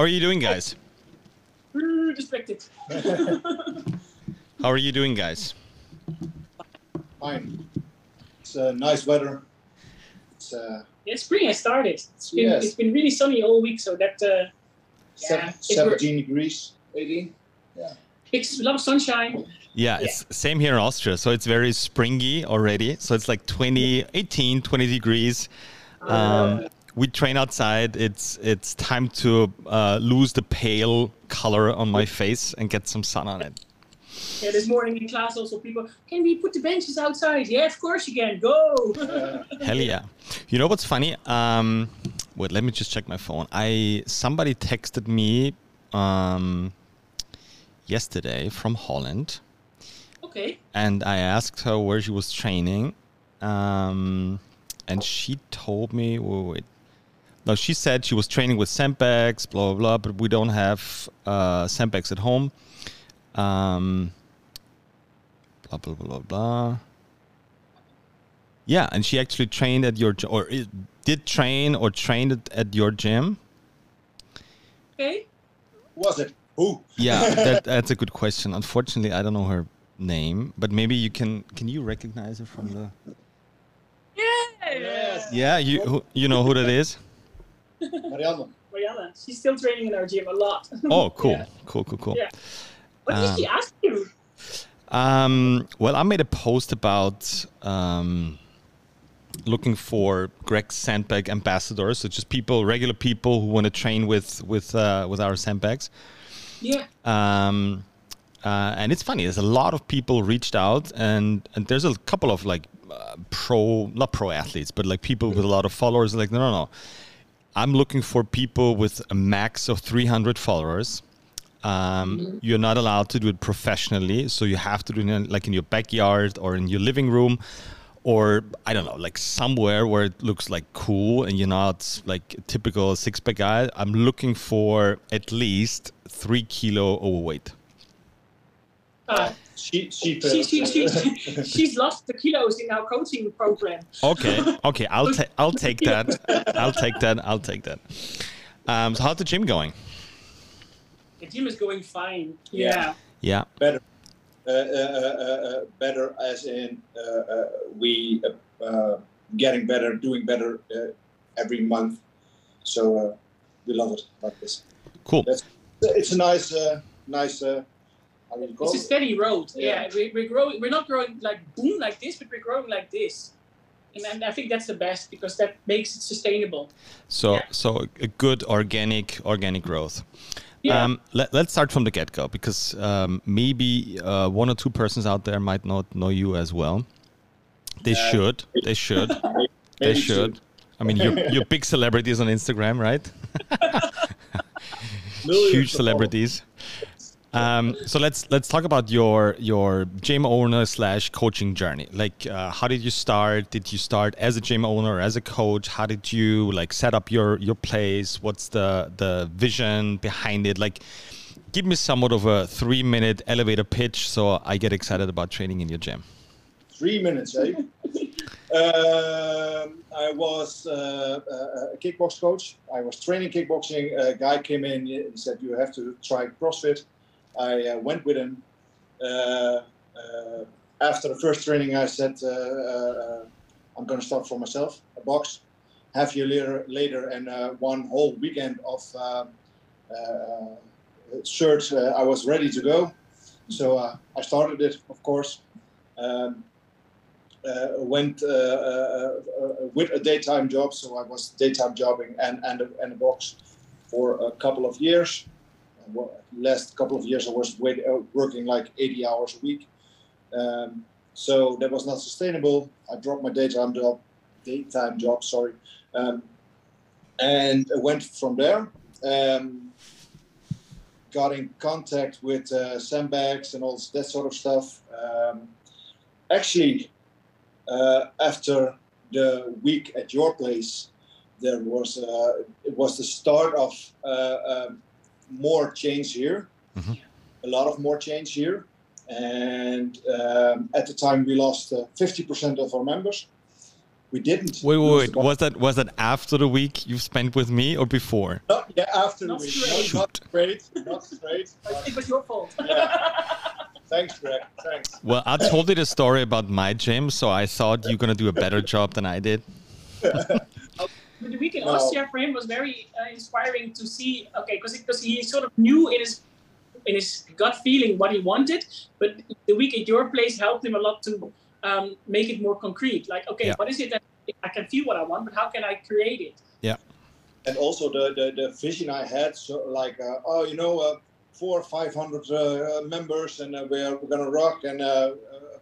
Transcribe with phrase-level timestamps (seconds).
[0.00, 0.76] How are you doing, guys?
[2.16, 2.64] Distracted.
[4.62, 5.52] How are you doing, guys?
[7.20, 7.68] Fine.
[8.40, 9.42] It's uh, nice weather.
[10.36, 11.96] It's uh, yeah, spring has started.
[12.16, 12.64] It's been Yes.
[12.64, 14.48] it's been really sunny all week, so that uh,
[15.16, 17.34] seven- Yeah, it wor- 17 degrees, 18.
[18.32, 19.44] it's a lot of sunshine.
[19.74, 21.18] Yeah, it's same here in Austria.
[21.18, 22.96] So it's very springy already.
[22.98, 25.50] So it's like 20, 18, 20 degrees.
[26.00, 27.96] Um, we train outside.
[27.96, 33.02] It's it's time to uh, lose the pale color on my face and get some
[33.02, 33.64] sun on it.
[34.40, 37.46] Yeah, this morning in class also people, can we put the benches outside?
[37.48, 38.38] Yeah, of course you can.
[38.40, 38.92] Go.
[39.00, 40.02] Uh, Hell yeah!
[40.48, 41.16] You know what's funny?
[41.26, 41.88] Um,
[42.36, 43.46] wait, let me just check my phone.
[43.52, 45.54] I somebody texted me
[45.92, 46.72] um,
[47.86, 49.40] yesterday from Holland.
[50.24, 50.58] okay.
[50.74, 52.94] and I asked her where she was training,
[53.40, 54.38] um,
[54.86, 56.64] and she told me, wait, wait,
[57.50, 61.08] no, she said she was training with sandbags, blah blah blah, but we don't have
[61.26, 62.52] uh, Sempex at home.
[63.34, 64.12] Um,
[65.68, 66.78] blah blah blah blah blah.
[68.66, 70.48] Yeah, and she actually trained at your or
[71.04, 73.38] did train or trained at, at your gym.
[74.94, 75.26] Okay.
[75.96, 76.32] was it?
[76.56, 76.80] Who?
[76.96, 78.54] Yeah, that, that's a good question.
[78.54, 79.66] Unfortunately, I don't know her
[79.98, 81.42] name, but maybe you can.
[81.56, 82.90] Can you recognize her from the?
[84.14, 84.24] Yeah.
[84.72, 85.32] Yes.
[85.32, 86.98] Yeah, you who, you know who that is?
[87.80, 88.52] Marianne.
[88.72, 90.68] Mariana, she's still training in our gym a lot.
[90.90, 91.46] Oh, cool, Yeah.
[91.66, 92.14] cool, cool, cool.
[92.16, 92.28] Yeah.
[93.04, 94.06] What did she ask you?
[94.88, 98.38] Um, well, I made a post about um,
[99.46, 104.42] looking for Greg Sandbag ambassadors, so just people, regular people who want to train with
[104.44, 105.90] with uh, with our sandbags.
[106.60, 106.84] Yeah.
[107.04, 107.84] Um,
[108.44, 109.24] uh, and it's funny.
[109.24, 113.16] There's a lot of people reached out, and and there's a couple of like uh,
[113.30, 116.14] pro, not pro athletes, but like people with a lot of followers.
[116.14, 116.68] Like, no, no, no.
[117.56, 121.02] I'm looking for people with a max of 300 followers.
[121.62, 125.28] Um, You're not allowed to do it professionally, so you have to do it in,
[125.28, 127.38] like in your backyard or in your living room,
[128.02, 132.34] or I don't know, like somewhere where it looks like cool and you're not like
[132.38, 133.68] a typical six pack guy.
[133.74, 137.52] I'm looking for at least three kilo overweight.
[139.08, 140.88] Uh, She, she, she, she, she,
[141.44, 143.80] she's lost the kilos in our coaching program.
[144.02, 146.18] Okay, okay, I'll take I'll take that.
[146.56, 147.24] I'll take that.
[147.26, 147.78] I'll take that.
[148.66, 149.72] Um, so how's the gym going?
[151.18, 152.34] The gym is going fine.
[152.50, 152.68] Yeah.
[152.70, 152.94] Yeah.
[153.20, 153.44] Yeah.
[153.58, 153.82] better.
[154.46, 159.00] Uh, uh, uh, uh, better as in uh, uh, we uh, uh,
[159.36, 160.92] getting better, doing better uh,
[161.36, 162.00] every month.
[162.64, 163.16] So uh,
[163.66, 164.62] we love it like this.
[165.04, 165.24] Cool.
[165.26, 165.44] That's,
[165.82, 167.42] it's a nice, uh, nice.
[168.30, 169.52] How do It's a steady road.
[169.54, 169.82] Yeah.
[169.82, 170.60] Yeah, we, we're growing.
[170.60, 173.32] We're not growing like boom like this, but we're growing like this.
[173.94, 176.70] And, and I think that's the best because that makes it sustainable.
[177.08, 177.42] So Yeah.
[177.50, 180.04] so a good organic organic growth.
[180.62, 180.84] Yeah.
[180.84, 184.70] Um, let, let's start from the get go because um, maybe uh, one or two
[184.70, 186.86] persons out there might not know you as well.
[187.82, 188.10] They Yeah.
[188.10, 188.44] should.
[188.64, 189.08] They should.
[189.80, 190.40] they Maybe should.
[190.78, 193.10] I mean, you're, you're big celebrities on Instagram, right?
[195.22, 196.42] Huge of celebrities.
[197.32, 201.88] Um, so let's let's talk about your your gym owner slash coaching journey.
[201.92, 203.50] Like, uh, how did you start?
[203.50, 205.68] Did you start as a gym owner, as a coach?
[205.68, 208.20] How did you like set up your your place?
[208.20, 210.58] What's the the vision behind it?
[210.58, 210.80] Like,
[211.52, 215.60] give me somewhat of a three minute elevator pitch so I get excited about training
[215.60, 216.02] in your gym.
[216.72, 217.52] Three minutes, eh?
[218.56, 221.20] um, I was uh,
[221.74, 222.56] a kickbox coach.
[222.74, 223.96] I was training kickboxing.
[223.96, 226.84] A guy came in and said, "You have to try CrossFit."
[227.38, 228.42] I uh, went with him.
[229.02, 230.44] Uh, uh,
[230.80, 232.14] after the first training, I said,
[233.76, 235.40] "I'm going to start for myself, a box."
[235.94, 238.80] Half year later, later, and one whole weekend of
[241.24, 242.92] search, I was ready to go.
[243.48, 243.78] So
[244.16, 245.40] I started it, of course.
[245.98, 246.44] Um,
[247.42, 249.14] uh, went uh, uh,
[249.72, 253.36] with a daytime job, so I was daytime jobbing and and and a box
[253.86, 255.26] for a couple of years.
[256.36, 259.68] Last couple of years, I was uh, working like 80 hours a week,
[260.36, 260.84] um,
[261.14, 262.70] so that was not sustainable.
[262.90, 264.00] I dropped my daytime job,
[264.44, 265.54] daytime job, sorry,
[265.94, 266.22] um,
[267.20, 268.68] and went from there.
[269.02, 269.72] Um,
[271.12, 274.80] got in contact with uh, sandbags and all that sort of stuff.
[274.96, 275.48] Um,
[276.30, 276.90] actually,
[277.68, 278.74] uh, after
[279.12, 280.88] the week at your place,
[281.40, 283.72] there was uh, it was the start of
[284.04, 284.82] uh, um,
[285.30, 286.98] more change here, Mhm.
[287.44, 288.64] a lot of more change here,
[289.08, 293.26] and um, at the time we lost uh, fifty percent of our members.
[294.12, 294.58] we didn't.
[294.64, 295.14] Wait, wait, wait.
[295.16, 298.42] Was that was that after the week you spent with me or before?
[298.48, 299.54] No, yeah, after Not the week.
[299.54, 299.94] straight.
[299.94, 300.62] No, not straight.
[300.86, 301.50] Not straight.
[301.62, 302.50] but- It was your fault.
[302.58, 302.88] yeah.
[303.88, 304.40] Thanks, Greg.
[304.64, 304.88] Thanks.
[305.04, 308.28] Well, I told you the story about my gym, so I thought you're gonna do
[308.28, 309.42] a better job than I did.
[311.20, 311.72] But the week in No.
[311.74, 314.28] Austria for him was very uh, inspiring to see.
[314.40, 316.20] Okay, because because he sort of knew in his
[316.86, 318.64] in his gut feeling what he wanted,
[318.98, 319.10] but
[319.46, 321.32] the week at your place helped him a lot to
[321.62, 323.08] um, make it more concrete.
[323.08, 323.54] Like, okay, Yeah.
[323.58, 324.02] what is it that
[324.42, 326.34] I can feel what I want, but how can I create it?
[326.62, 326.76] Yeah.
[327.46, 330.96] And also the, the, the vision I had, so like, uh, oh, you know, uh,
[331.32, 335.12] four or five hundred uh, members, and uh, we're, we're gonna rock, and uh, uh,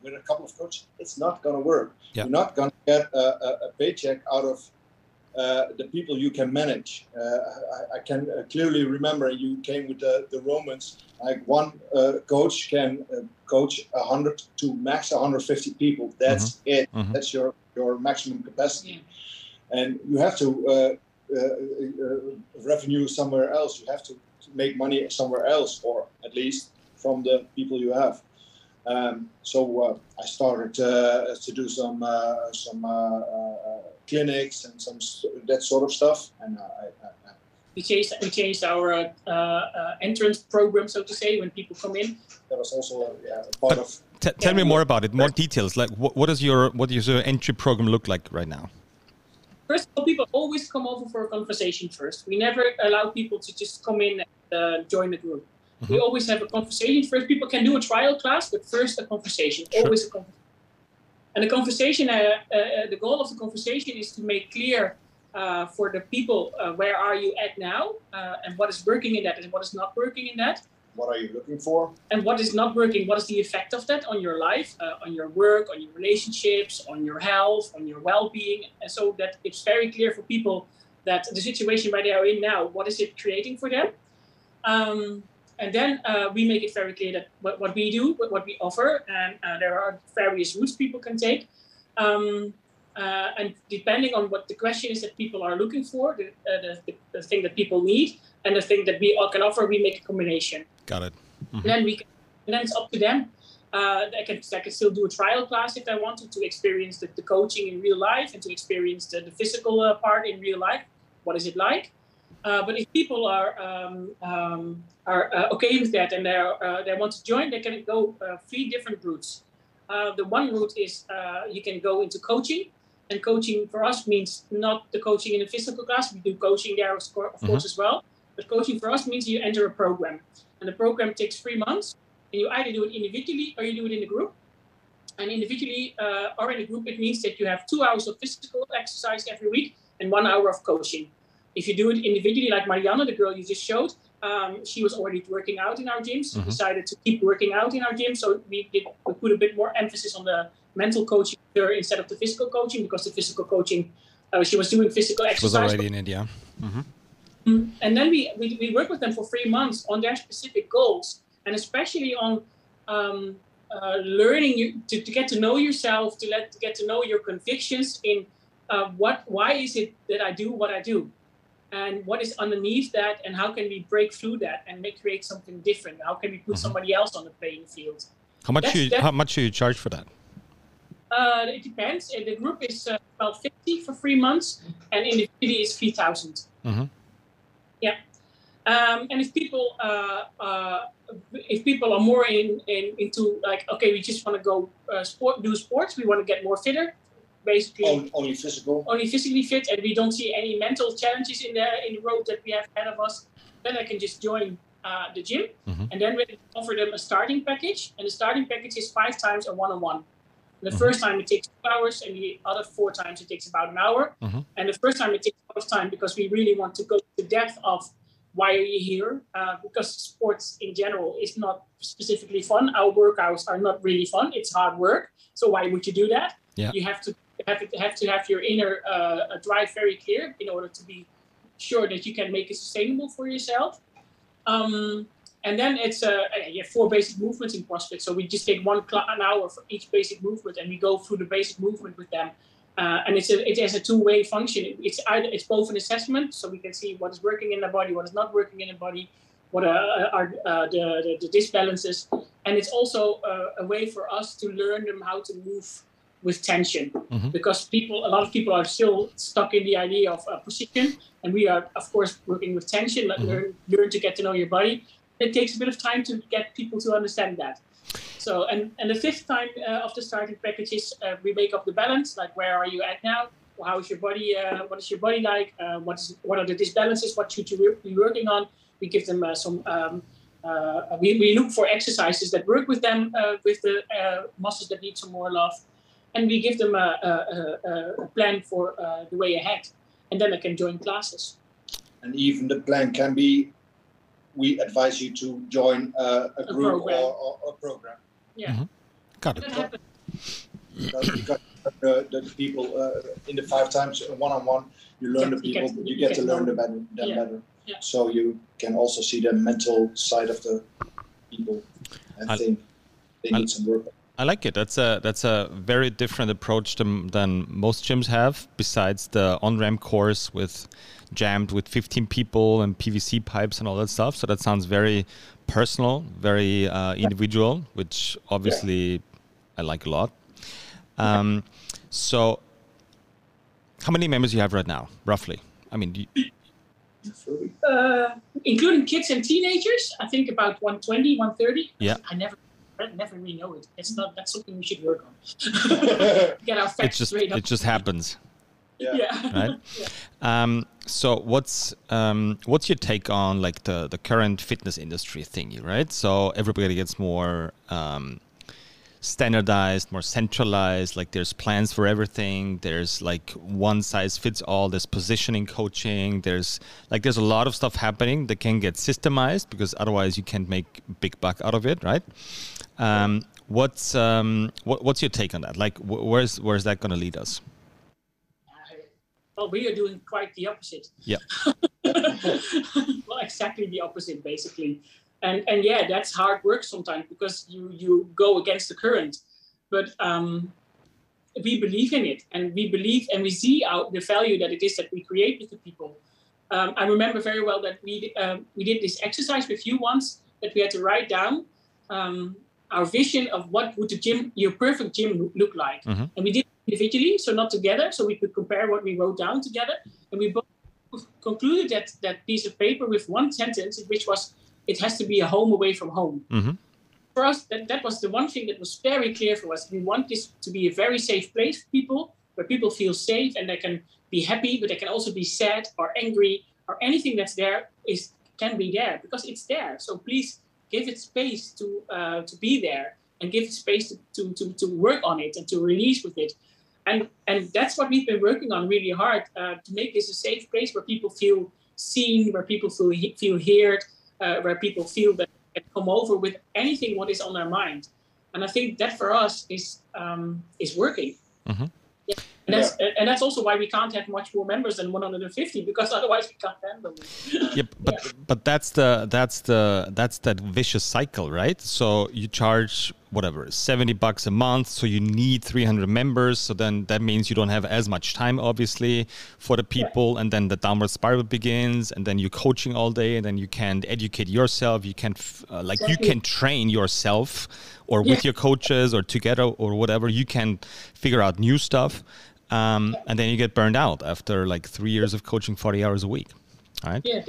[0.03, 1.89] with a couple of coaches, it's not gonna work.
[2.13, 2.25] Yeah.
[2.25, 4.69] You're not gonna get a, a, a paycheck out of uh,
[5.35, 7.07] the people you can manage.
[7.17, 10.99] Uh, I, I can uh, clearly remember you came with the, the Romans.
[11.23, 16.15] Like one uh, coach can uh, coach 100 to max 150 people.
[16.19, 16.89] That's it.
[16.95, 17.13] Mhm.
[17.13, 19.05] That's your your maximum capacity,
[19.71, 20.49] and you have to.
[20.69, 20.93] Uh,
[21.31, 22.17] uh, uh,
[22.65, 23.81] revenue somewhere else.
[23.81, 27.93] You have to, to make money somewhere else, or at least from the people you
[27.93, 28.23] have.
[28.87, 33.57] Um, so uh, I started uh, to do some uh, some uh, uh,
[34.19, 34.99] clinics and some
[35.47, 37.33] that sort of stuff, and uh, I, I, I,
[37.75, 41.95] We changed we changed our uh, uh, entrance program, so to say, when people come
[42.03, 42.09] in.
[42.49, 43.89] that was also uh, yeah, a part But- of.
[44.21, 45.77] T- tell me more about it, more details.
[45.77, 48.65] Like, what, what does your what does your entry program look like right now?
[49.69, 52.27] First of all, people always come over for a conversation first.
[52.27, 54.29] We never allow people to just come in and
[54.61, 55.43] uh, join the group.
[55.89, 56.01] We Mhm.
[56.07, 57.25] always have a conversation first.
[57.33, 59.63] People can do a trial class, but first a conversation.
[59.71, 59.85] Sure.
[59.85, 60.38] Always a conversation.
[61.35, 64.97] And the conversation, uh, uh, the goal of the conversation is to make clear
[65.35, 69.17] uh, for the people uh, where are you at now, uh, and what is working
[69.17, 70.63] in that, and what is not working in that.
[70.95, 71.93] What are you looking for?
[72.11, 75.05] and what is not working what is the effect of that on your life uh,
[75.05, 78.65] on your work on your relationships on your health on your well-being?
[78.83, 80.67] And so that it's very clear for people
[81.05, 83.89] that the situation where they are in now what is it creating for them?
[84.65, 85.23] Um,
[85.59, 88.45] and then uh, we make it very clear that what, what we do what, what
[88.47, 91.49] we offer and uh, there are various routes people can take
[91.97, 92.53] um,
[92.97, 96.77] uh, and depending on what the question is that people are looking for the, uh,
[96.87, 99.79] the, the, thing that people need and the thing that we all can offer we
[99.83, 101.13] make a combination Got it.
[101.53, 102.07] and then we can,
[102.49, 103.31] and then it's up to them.
[103.75, 106.97] Uh, they can I can still do a trial class if I wanted to experience
[106.97, 110.41] the, the coaching in real life and to experience the, the physical uh, part in
[110.41, 110.81] real life.
[111.25, 111.93] What is it like?
[112.49, 116.83] Uh, but if people are um, um, are uh, okay with that and they uh,
[116.87, 119.43] they want to join, they can go uh, three different routes.
[119.89, 122.63] Uh, the one route is uh, you can go into coaching,
[123.11, 126.15] and coaching for us means not the coaching in a physical class.
[126.15, 128.03] We do coaching there, of course, of course as well.
[128.37, 130.21] But coaching for us means you enter a program
[130.61, 131.97] and the program takes three months
[132.33, 134.33] and you either do it individually or you do it in a group
[135.19, 138.17] and individually uh, or in a group it means that you have two hours of
[138.19, 141.11] physical exercise every week and one hour of coaching
[141.61, 143.91] if you do it individually like Mariana, the girl you just showed
[144.29, 146.47] um, she was already working out in our gyms she Mhm.
[146.53, 148.13] decided to keep working out in our gym.
[148.23, 150.39] So we did we put a bit more emphasis on the
[150.83, 151.39] mental coaching
[151.83, 153.83] instead of the physical coaching because the physical coaching
[154.33, 155.71] uh, she was doing physical It was exercise.
[155.73, 156.21] already in India.
[157.47, 160.65] Mm, and then we, we, we work with them for three months on their specific
[160.79, 161.07] goals.
[161.47, 162.33] And especially on
[162.95, 163.19] um,
[163.77, 167.01] uh, learning you, to, to get to know yourself to let to get to know
[167.11, 168.19] your convictions in
[168.73, 171.11] uh, what why is it that i do what i do
[171.73, 175.25] and what is underneath that and how can we break through that and make create
[175.25, 176.59] something different how can we put Mhm.
[176.59, 178.05] somebody else on the playing field
[178.47, 180.07] How much That's- you how much do you charge for that?
[181.11, 185.77] uh, it depends the group is uh, about 50 for three months and individually is
[185.77, 186.89] 3000 Mhm.
[187.81, 187.97] yeah
[188.67, 190.81] um, and if people uh, uh,
[191.55, 194.57] if people are more in, in into like okay we just want to go
[194.93, 196.95] uh, sport do sports we want to get more fitter
[197.45, 198.85] basically Only, only physical.
[198.87, 202.23] only physically fit and we don't see any mental challenges in the in the road
[202.27, 203.27] that we have ahead of us,
[203.65, 205.89] then I can just join uh, the gym Mhm.
[205.91, 207.93] and then we offer them a starting package.
[207.99, 210.05] And the starting package is five times a one-on-one.
[210.63, 210.79] The Mhm.
[210.79, 213.79] first time it takes two hours, and the other four times it takes about an
[213.79, 214.03] hour.
[214.23, 214.45] Mhm.
[214.57, 216.85] And the first time it takes a lot of time because we really want to
[216.85, 217.81] go to the depth of
[218.39, 219.11] why are you here?
[219.39, 222.65] Uh, because sports in general is not specifically fun.
[222.81, 224.27] Our workouts are not really fun.
[224.39, 225.03] It's hard work.
[225.35, 226.29] So why would you do that?
[226.57, 226.71] Yeah.
[226.75, 227.11] You have to
[227.47, 231.07] have to have to have your inner uh, drive very clear in order to be
[231.57, 233.81] sure that you can make it sustainable for yourself.
[234.47, 235.07] Um,
[235.45, 238.01] and then it's uh, you have four basic movements in CrossFit.
[238.03, 241.19] So we just take one an hour for each basic movement, and we go through
[241.19, 242.31] the basic movement with them.
[242.77, 244.65] Uh, and it's a, it has a two-way function.
[244.81, 247.69] It's either it's both an assessment, so we can see what is working in the
[247.69, 249.11] body, what is not working in the body,
[249.51, 249.77] what are,
[250.13, 252.07] are uh, the, the, the disbalances,
[252.45, 255.83] and it's also uh, a way for us to learn them how to move
[256.23, 256.91] with tension
[257.33, 260.97] because people, a lot of people are still stuck in the idea of a position,
[261.23, 263.09] and we are, of course, working with tension.
[263.09, 264.85] Let learn, learn to get to know your body.
[265.21, 267.61] It takes a bit of time to get people to understand that.
[268.19, 271.55] So, and, and the fifth time uh, of the starting package is uh, we make
[271.55, 272.17] up the balance.
[272.17, 273.29] Like, where are you at now?
[273.65, 274.37] How is your body?
[274.37, 275.55] Uh, what is your body like?
[275.59, 277.17] Uh, what is what are the disbalances?
[277.17, 278.47] What should you be working on?
[278.81, 279.63] We give them uh, some.
[279.67, 280.03] Um,
[280.45, 283.13] uh, we, we look for exercises that work with them
[283.45, 283.83] with the
[284.39, 285.53] muscles that need some more love,
[286.15, 288.75] and we give them a, a, a plan for
[289.11, 289.69] the way ahead,
[290.11, 291.37] and then they can join classes.
[292.03, 293.53] And even the plan can be
[294.39, 297.97] we advise you to join uh, a group a or, or, a program.
[298.37, 298.53] Yeah.
[298.53, 298.65] Mm-hmm.
[299.21, 299.81] Got it.
[300.77, 301.41] Because
[301.81, 304.65] the, the, people uh, in the five times one on one,
[305.01, 306.69] you learn the people, you get, you get to learn them better.
[306.73, 307.15] Them yeah.
[307.17, 307.43] better.
[307.67, 307.77] Yeah.
[307.81, 310.63] So you can also see the mental side of the
[311.31, 311.61] people.
[312.21, 312.61] I, I think
[313.25, 313.87] they need some work.
[314.19, 314.53] I like it.
[314.53, 318.49] That's a that's a very different approach than, than most gyms have.
[318.57, 320.69] Besides the on ramp course with
[321.15, 324.17] jammed with 15 people and PVC pipes and all that stuff.
[324.17, 325.07] So that sounds very
[325.47, 328.99] personal, very uh, individual, which obviously yeah.
[329.57, 330.11] I like a lot.
[330.99, 331.45] Um,
[331.91, 332.41] so,
[333.85, 335.41] how many members you have right now, roughly?
[335.71, 336.09] I mean,
[337.63, 338.07] uh,
[338.45, 341.73] including kids and teenagers, I think about 120, 130.
[341.79, 341.97] Yeah.
[342.11, 342.37] I never
[342.97, 343.67] never really know it.
[343.77, 345.13] It's not that's something we should work on.
[346.45, 348.17] Get our facts it just, straight It just happens.
[348.79, 348.95] Yeah.
[348.95, 349.33] yeah.
[349.35, 349.61] Right.
[349.79, 350.43] yeah.
[350.43, 355.63] Um, so what's um, what's your take on like the the current fitness industry thingy,
[355.63, 355.93] right?
[355.93, 358.21] So everybody gets more um,
[359.01, 360.97] standardized, more centralized.
[360.97, 362.59] Like there's plans for everything.
[362.59, 364.69] There's like one size fits all.
[364.69, 366.21] There's positioning coaching.
[366.23, 370.23] There's like there's a lot of stuff happening that can get systemized because otherwise you
[370.23, 372.03] can't make big buck out of it, right?
[372.79, 375.57] Um, what's um, what, what's your take on that?
[375.57, 377.41] Like wh- where's where's that going to lead us?
[379.39, 380.89] well, we are doing quite the opposite.
[380.99, 381.19] Yeah.
[381.85, 384.83] well, exactly the opposite, basically.
[385.23, 389.19] And and yeah, that's hard work sometimes because you you go against the current,
[389.71, 390.53] but um,
[391.45, 394.63] we believe in it, and we believe and we see out the value that it
[394.63, 395.97] is that we create with the people.
[396.51, 400.21] Um, I remember very well that we um, we did this exercise with you once
[400.43, 401.47] that we had to write down
[401.91, 402.37] um,
[402.71, 406.05] our vision of what would the gym, your perfect gym, look like, mm-hmm.
[406.17, 409.41] and we did individually, so not together, so we could compare what we wrote down
[409.41, 409.75] together.
[410.13, 414.35] And we both concluded that that piece of paper with one sentence, which was,
[414.67, 416.53] "It has to be a home away from home." Mm-hmm.
[417.15, 419.71] For us, that, that was the one thing that was very clear for us.
[419.71, 423.33] We want this to be a very safe place for people, where people feel safe
[423.37, 427.17] and they can be happy, but they can also be sad or angry or anything
[427.17, 429.77] that's there is can be there because it's there.
[429.79, 433.97] So please give it space to uh, to be there and give it space to,
[434.15, 436.33] to, to, to work on it and to release with it
[436.89, 440.15] and and that's what we've been working on really hard uh, to make this a
[440.15, 443.85] safe place where people feel seen, where people feel feel heard,
[444.21, 447.49] uh, where people feel that they can come over with anything what is on their
[447.49, 447.89] mind.
[448.35, 451.15] And I think that for us is um, is working.
[451.49, 451.67] Mm-hmm.
[452.49, 452.55] Yeah.
[452.55, 452.89] And that's yeah.
[452.99, 456.35] and that's also why we can't have much more members than 150 because otherwise we
[456.35, 457.57] can't handle it.
[457.57, 458.13] yep, but yeah.
[458.27, 461.61] but that's the that's the that's that vicious cycle, right?
[461.61, 466.85] So you charge whatever 70 bucks a month so you need 300 members so then
[466.87, 470.21] that means you don't have as much time obviously for the people yeah.
[470.21, 473.49] and then the downward spiral begins and then you're coaching all day and then you
[473.49, 475.15] can't educate yourself you can
[475.51, 476.07] uh, like exactly.
[476.07, 477.49] you can train yourself
[477.87, 478.11] or yeah.
[478.11, 480.59] with your coaches or together or whatever you can
[480.93, 482.03] figure out new stuff
[482.51, 486.03] um, and then you get burned out after like three years of coaching 40 hours
[486.05, 486.29] a week
[486.85, 487.23] all right yeah.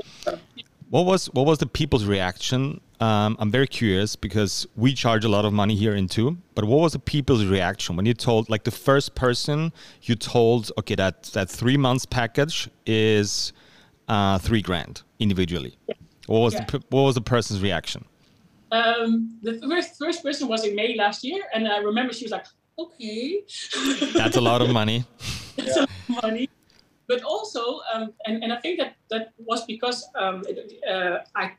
[0.89, 5.29] what was what was the people's reaction um, I'm very curious because we charge a
[5.29, 6.37] lot of money here in two.
[6.53, 9.71] But what was the people's reaction when you told, like, the first person
[10.01, 13.53] you told, okay, that that three months package is
[14.09, 15.77] uh, three grand individually?
[16.27, 16.65] What was yeah.
[16.65, 18.03] the what was the person's reaction?
[18.71, 22.31] Um, the first first person was in May last year, and I remember she was
[22.31, 22.45] like,
[22.79, 23.43] "Okay."
[24.13, 25.05] That's a lot of money.
[25.55, 25.85] That's yeah.
[25.85, 26.49] a lot of money
[27.09, 30.43] but also, um, and, and I think that that was because um,
[30.87, 31.53] uh, I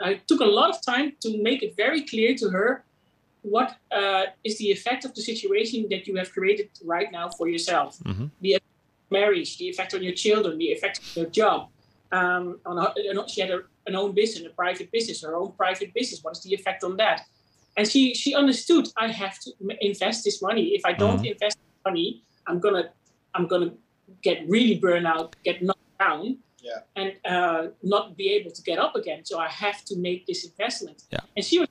[0.00, 2.84] I took a lot of time to make it very clear to her
[3.42, 7.48] what uh, is the effect of the situation that you have created right now for
[7.48, 7.98] yourself.
[8.04, 8.26] Mm-hmm.
[8.40, 8.58] The
[9.10, 11.68] marriage, the effect on your children, the effect on your job.
[12.12, 12.94] Um, on her,
[13.26, 16.22] she had a, an own business, a private business, her own private business.
[16.22, 17.22] What is the effect on that?
[17.76, 18.88] And she she understood.
[18.96, 19.50] I have to
[19.80, 20.74] invest this money.
[20.78, 21.32] If I don't mm-hmm.
[21.34, 22.90] invest money, I'm gonna
[23.34, 23.72] I'm gonna
[24.22, 26.78] get really burned out, get knocked down yeah.
[26.96, 29.24] and uh, not be able to get up again.
[29.24, 31.04] So I have to make this investment.
[31.10, 31.20] Yeah.
[31.36, 31.68] And she was,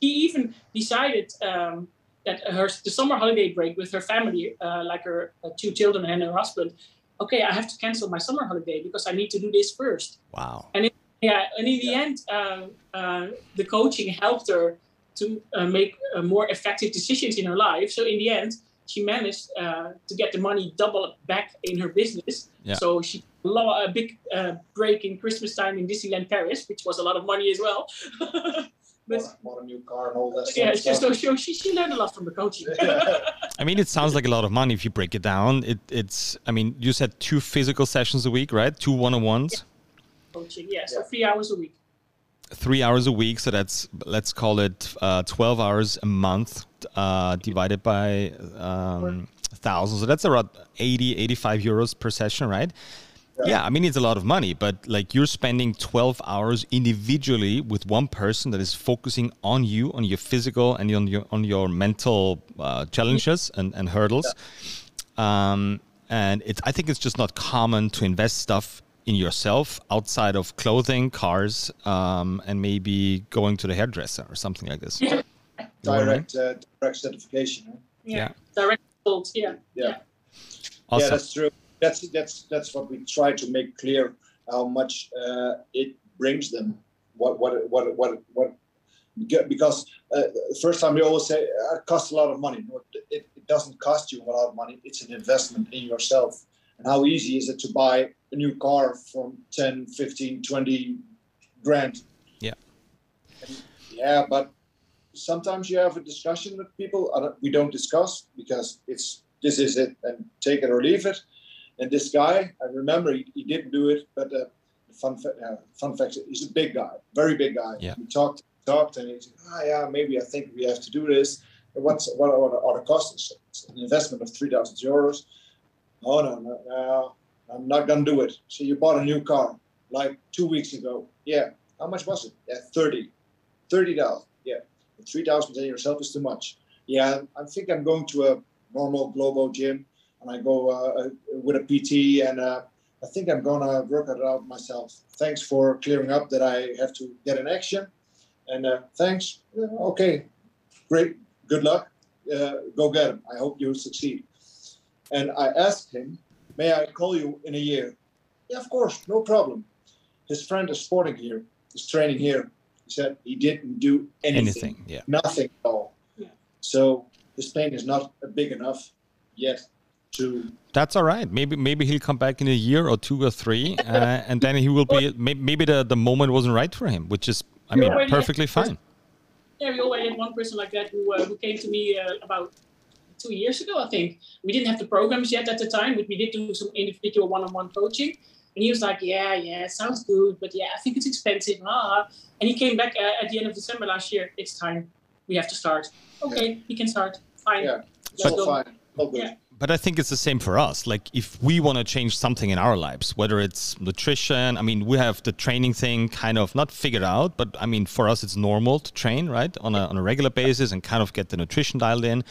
[0.00, 1.88] she even decided um,
[2.26, 6.04] that her the summer holiday break with her family, uh, like her uh, two children
[6.04, 6.72] and her husband.
[7.20, 10.18] Okay, I have to cancel my summer holiday because I need to do this first.
[10.32, 10.68] Wow.
[10.74, 10.90] And
[11.20, 12.00] yeah, and in the yeah.
[12.00, 14.76] end, uh, uh, the coaching helped her
[15.16, 17.90] to uh, make uh, more effective decisions in her life.
[17.90, 18.54] So in the end,
[18.86, 22.50] she managed to get the money double back in her business.
[22.62, 22.74] Yeah.
[22.74, 24.18] So she a big
[24.74, 27.86] break in Christmas time in Disneyland Paris, which was a lot of money as well.
[29.08, 31.02] but bought a new car and all that yeah, stuff.
[31.02, 32.68] Yeah, so she, she learned a lot from the coaching.
[33.58, 35.64] I mean, it sounds like a lot of money if you break it down.
[35.64, 38.76] It, it's, I mean, you said two physical sessions a week, right?
[38.78, 39.52] Two one-on-ones.
[39.52, 40.00] Yeah.
[40.32, 40.86] Coaching, yeah.
[40.86, 41.74] So three hours a week.
[42.54, 47.36] Three hours a week, so that's let's call it uh, twelve hours a month uh,
[47.36, 49.98] divided by um, thousand.
[49.98, 52.72] So that's around 80, 85 euros per session, right?
[53.44, 57.60] Yeah, I mean it's a lot of money, but like you're spending 12 hours individually
[57.60, 61.42] with one person that is focusing on you, on your physical and on your on
[61.42, 64.32] your mental uh, challenges and, and hurdles.
[65.18, 65.52] Yeah.
[65.52, 70.36] Um, and it's I think it's just not common to invest stuff in yourself outside
[70.36, 75.00] of clothing, cars, um, and maybe going to the hairdresser or something like this.
[75.00, 75.22] Yeah.
[75.82, 77.66] Direct uh, direct certification.
[77.68, 77.76] Huh?
[78.04, 78.16] Yeah.
[78.16, 78.28] yeah.
[78.54, 79.32] Direct results.
[79.34, 79.54] Yeah.
[79.74, 79.84] Yeah.
[79.84, 79.96] Yeah,
[80.88, 81.04] awesome.
[81.04, 81.50] yeah that's true
[81.82, 84.14] that's that's that's what we try to make clear
[84.50, 86.78] how much uh, it brings them.
[87.16, 88.54] What what what what what
[89.48, 90.22] because uh,
[90.62, 92.64] first time we always say uh, it costs a lot of money.
[92.68, 92.80] No,
[93.10, 94.80] it, it doesn't cost you a lot of money.
[94.84, 96.44] It's an investment in yourself.
[96.82, 100.96] And how easy is it to buy a new car from 10, 15, 20
[101.62, 102.02] grand?
[102.40, 102.54] Yeah.
[103.46, 103.62] And
[103.92, 104.50] yeah, but
[105.14, 107.36] sometimes you have a discussion with people.
[107.40, 111.18] We don't discuss because it's this is it and take it or leave it.
[111.78, 114.46] And this guy, I remember he, he didn't do it, but uh,
[114.92, 117.74] fun, uh, fun fact, he's a big guy, very big guy.
[117.78, 117.94] Yeah.
[117.96, 120.90] We talked, talked, and he said, "Ah, oh, yeah, maybe I think we have to
[120.90, 121.42] do this.
[121.74, 123.32] What's what are, what are the costs?
[123.50, 125.24] It's an investment of three thousand euros.
[126.02, 127.14] No, no, no,
[127.52, 128.34] I'm not gonna do it.
[128.48, 129.56] So you bought a new car
[129.90, 131.06] like two weeks ago.
[131.24, 131.50] Yeah.
[131.78, 132.32] How much was it?
[132.48, 133.10] Yeah, thirty.
[133.70, 134.24] Thirty dollars.
[134.44, 134.60] Yeah.
[135.10, 136.58] Three thousand in yourself is too much.
[136.86, 138.42] Yeah, I think I'm going to a
[138.74, 139.86] normal global gym
[140.22, 142.62] and I go uh, uh with a PT, and uh,
[143.02, 144.94] I think I'm gonna work it out myself.
[145.16, 147.86] Thanks for clearing up that I have to get an action,
[148.48, 149.40] and uh, thanks.
[149.58, 150.24] okay,
[150.88, 151.16] great.
[151.46, 151.88] Good luck.
[152.76, 153.22] go get him.
[153.34, 154.24] I hope you succeed.
[155.12, 156.18] And I asked him,
[156.56, 157.96] "May I call you in a year?"
[158.48, 159.64] Yeah, of course, no problem.
[160.28, 161.42] His friend is sporting here.
[161.72, 162.50] He's training here.
[162.86, 164.46] He said he didn't do anything.
[164.46, 165.02] Anything, yeah.
[165.06, 165.94] Nothing at all.
[166.16, 166.28] Yeah.
[166.60, 168.90] So his pain is not big enough
[169.34, 169.60] yet
[170.12, 173.30] to that's all right maybe maybe he'll come back in a year or two or
[173.30, 177.08] three uh, and then he will be maybe the, the moment wasn't right for him
[177.08, 178.76] which is i mean perfectly fine
[179.58, 182.12] yeah we already had one person like that who, uh, who came to me uh,
[182.22, 182.52] about
[183.22, 184.18] two years ago i think.
[184.44, 187.28] We didn't have the programs yet at the time but we did do some individual
[187.28, 188.16] one-on-one coaching.
[188.54, 192.08] And he was like yeah yeah sounds good but yeah i think it's expensive ah.
[192.40, 194.30] and he came back uh, at the end of december last year.
[194.36, 194.90] It's time.
[195.28, 195.88] We have to start.
[196.22, 196.54] Okay yeah.
[196.68, 197.18] he can start.
[197.36, 197.64] Fine.
[197.64, 197.80] Yeah.
[198.16, 198.76] So fine.
[198.96, 199.22] All good.
[199.22, 199.34] Yeah.
[199.62, 200.88] But I think it's the same for us.
[200.88, 204.84] Like if we want to change something in our lives, whether it's nutrition, I mean,
[204.84, 208.24] we have the training thing kind of not figured out, but I mean, for us,
[208.24, 211.28] it's normal to train, right, on a, on a regular basis and kind of get
[211.28, 212.24] the nutrition dialed in.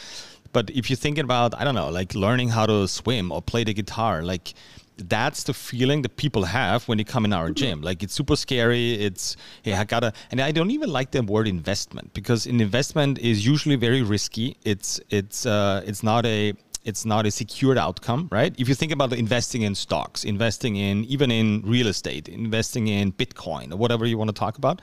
[0.52, 3.64] But if you're thinking about, I don't know, like learning how to swim or play
[3.64, 4.54] the guitar, like
[4.98, 7.82] that's the feeling that people have when they come in our gym.
[7.82, 8.94] Like it's super scary.
[8.94, 13.20] It's hey, I gotta, and I don't even like the word investment because an investment
[13.20, 14.58] is usually very risky.
[14.64, 18.54] It's it's uh, it's not a it's not a secured outcome, right?
[18.58, 23.12] If you think about investing in stocks, investing in even in real estate, investing in
[23.12, 24.82] Bitcoin or whatever you want to talk about,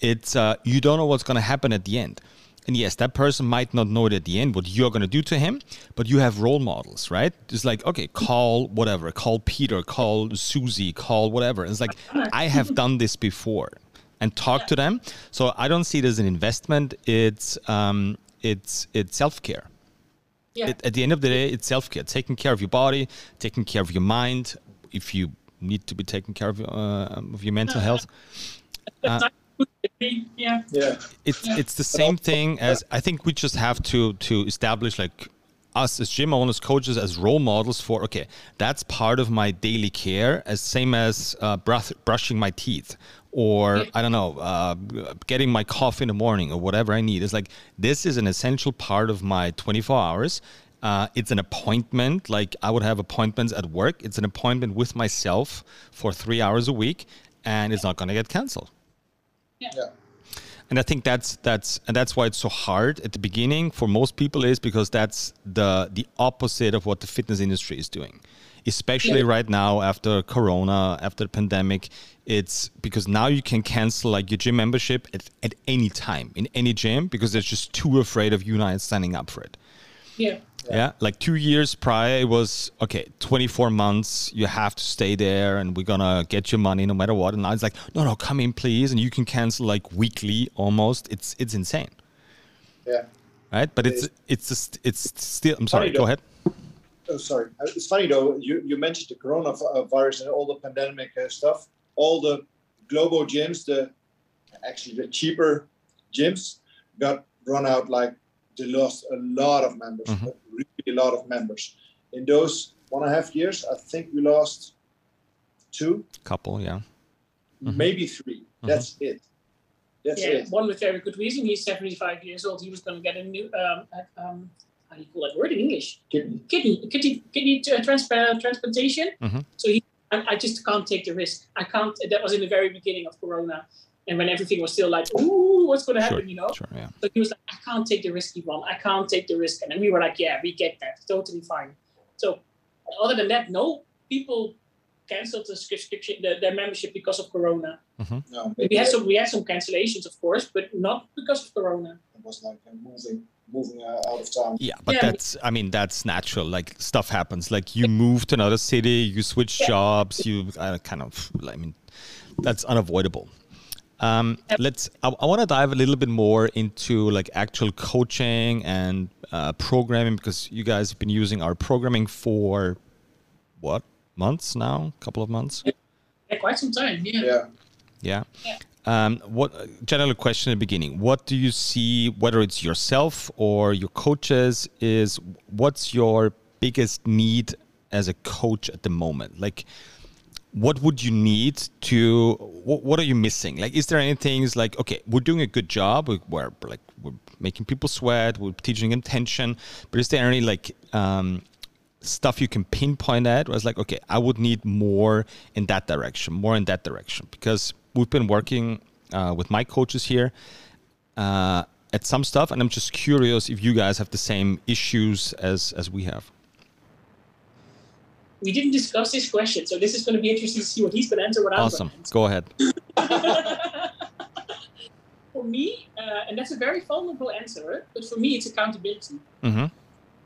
[0.00, 2.20] it's uh, you don't know what's going to happen at the end.
[2.66, 5.06] And yes, that person might not know it at the end what you're going to
[5.06, 5.60] do to him,
[5.96, 7.32] but you have role models, right?
[7.50, 11.62] It's like, okay, call whatever, call Peter, call Susie, call whatever.
[11.62, 11.96] And it's like,
[12.32, 13.70] I have done this before
[14.20, 14.66] and talk yeah.
[14.66, 15.00] to them.
[15.30, 16.94] So I don't see it as an investment.
[17.06, 19.64] It's, um, it's, it's self care.
[20.54, 20.68] Yeah.
[20.68, 23.08] It, at the end of the day, it's self care, taking care of your body,
[23.38, 24.56] taking care of your mind.
[24.90, 28.06] If you need to be taking care of, uh, of your mental health.
[29.02, 29.28] Uh,
[30.00, 30.62] yeah.
[30.70, 30.96] Yeah.
[31.24, 35.28] It's it's the same thing as I think we just have to to establish like
[35.74, 38.26] us as gym owners, coaches, as role models for okay,
[38.58, 42.96] that's part of my daily care, as same as uh, brush, brushing my teeth
[43.34, 44.74] or I don't know, uh,
[45.26, 47.22] getting my coffee in the morning or whatever I need.
[47.22, 50.40] It's like this is an essential part of my 24 hours.
[50.84, 52.30] Uh, it's an appointment.
[52.30, 54.04] Like I would have appointments at work.
[54.04, 57.06] It's an appointment with myself for three hours a week,
[57.44, 58.70] and it's not going to get canceled.
[59.60, 59.70] Yeah.
[60.70, 63.86] and I think that's that's and that's why it's so hard at the beginning for
[63.88, 68.20] most people is because that's the the opposite of what the fitness industry is doing
[68.66, 69.26] especially yeah.
[69.26, 71.88] right now after corona after the pandemic
[72.26, 76.48] it's because now you can cancel like your gym membership at, at any time in
[76.54, 79.56] any gym because they're just too afraid of you not signing up for it
[80.16, 80.76] yeah yeah.
[80.76, 80.92] yeah.
[81.00, 85.76] like two years prior it was okay 24 months you have to stay there and
[85.76, 88.40] we're gonna get your money no matter what and now it's like no no come
[88.40, 91.88] in please and you can cancel like weekly almost it's it's insane
[92.86, 93.02] yeah
[93.52, 96.20] right but it's it's just it's still i'm sorry go ahead
[97.08, 97.46] oh, sorry.
[97.60, 98.36] Uh, it's funny though.
[98.38, 101.68] You, you mentioned the coronavirus and all the pandemic uh, stuff.
[101.96, 102.44] All the
[102.88, 103.90] global gyms, the
[104.68, 105.68] actually the cheaper
[106.12, 106.58] gyms,
[106.98, 107.88] got run out.
[107.88, 108.14] Like
[108.56, 110.28] they lost a lot of members, mm-hmm.
[110.52, 111.76] really a lot of members.
[112.12, 114.74] In those one and a half years, I think we lost
[115.72, 116.04] two.
[116.22, 116.80] Couple, yeah.
[117.62, 117.76] Mm-hmm.
[117.76, 118.66] Maybe 3 mm-hmm.
[118.66, 119.20] That's it.
[120.04, 120.48] That's yeah, it.
[120.50, 121.46] one with very good reason.
[121.46, 122.62] He's 75 years old.
[122.62, 123.86] He was going to get a new um,
[124.18, 124.50] um,
[124.94, 126.00] how do you call that word in English?
[126.10, 126.40] Kidney.
[126.48, 129.10] Kidney, kidney, kidney uh, transpa- transplantation.
[129.20, 129.40] Mm-hmm.
[129.56, 131.46] So he, I, I, just can't take the risk.
[131.56, 131.96] I can't.
[132.10, 133.66] That was in the very beginning of Corona,
[134.06, 136.20] and when everything was still like, ooh, what's going to happen?
[136.20, 136.28] Sure.
[136.28, 136.48] You know.
[136.54, 136.88] Sure, yeah.
[137.00, 138.64] So he was like, I can't take the risk, Yvonne.
[138.68, 141.40] I can't take the risk, and then we were like, yeah, we get that, totally
[141.40, 141.74] fine.
[142.16, 142.38] So
[143.02, 144.54] other than that, no people
[145.08, 147.80] canceled the subscription, the, their membership because of Corona.
[148.00, 148.18] Mm-hmm.
[148.30, 151.98] No, we had some we had some cancellations, of course, but not because of Corona.
[152.14, 154.56] It was like moving moving uh, out of town.
[154.60, 155.00] Yeah, but yeah.
[155.02, 156.46] that's I mean that's natural.
[156.46, 157.50] Like stuff happens.
[157.50, 159.66] Like you move to another city, you switch yeah.
[159.68, 161.30] jobs, you uh, kind of.
[161.48, 161.74] I mean,
[162.38, 163.28] that's unavoidable.
[164.04, 164.90] Um, let's.
[165.02, 169.52] I, I want to dive a little bit more into like actual coaching and uh,
[169.54, 172.76] programming because you guys have been using our programming for
[173.60, 173.82] what
[174.16, 174.92] months now?
[175.00, 175.62] A couple of months.
[175.64, 177.00] Yeah, quite some time.
[177.04, 177.20] Yeah.
[177.22, 177.44] Yeah.
[178.02, 178.24] Yeah.
[178.44, 178.58] yeah.
[178.86, 179.50] Um, what
[179.86, 180.98] general question at the beginning?
[180.98, 187.54] What do you see, whether it's yourself or your coaches, is what's your biggest need
[187.90, 189.40] as a coach at the moment?
[189.40, 189.64] Like,
[190.54, 192.34] what would you need to?
[192.34, 193.56] What, what are you missing?
[193.56, 197.12] Like, is there anything is like okay, we're doing a good job, we're like we're
[197.40, 199.56] making people sweat, we're teaching intention,
[199.90, 201.42] but is there any like um,
[202.00, 203.48] stuff you can pinpoint at?
[203.48, 207.74] Was like okay, I would need more in that direction, more in that direction because
[207.94, 208.80] we've been working
[209.12, 210.32] uh, with my coaches here
[211.16, 215.32] uh, at some stuff, and I'm just curious if you guys have the same issues
[215.34, 216.30] as as we have.
[218.44, 220.92] We didn't discuss this question, so this is going to be interesting to see what
[220.92, 221.42] he's going to answer.
[221.42, 221.88] What awesome.
[221.88, 222.54] I'm going to answer.
[222.58, 223.90] Go ahead.
[225.32, 229.16] for me, uh, and that's a very vulnerable answer, but for me, it's accountability.
[229.42, 229.66] Mm-hmm.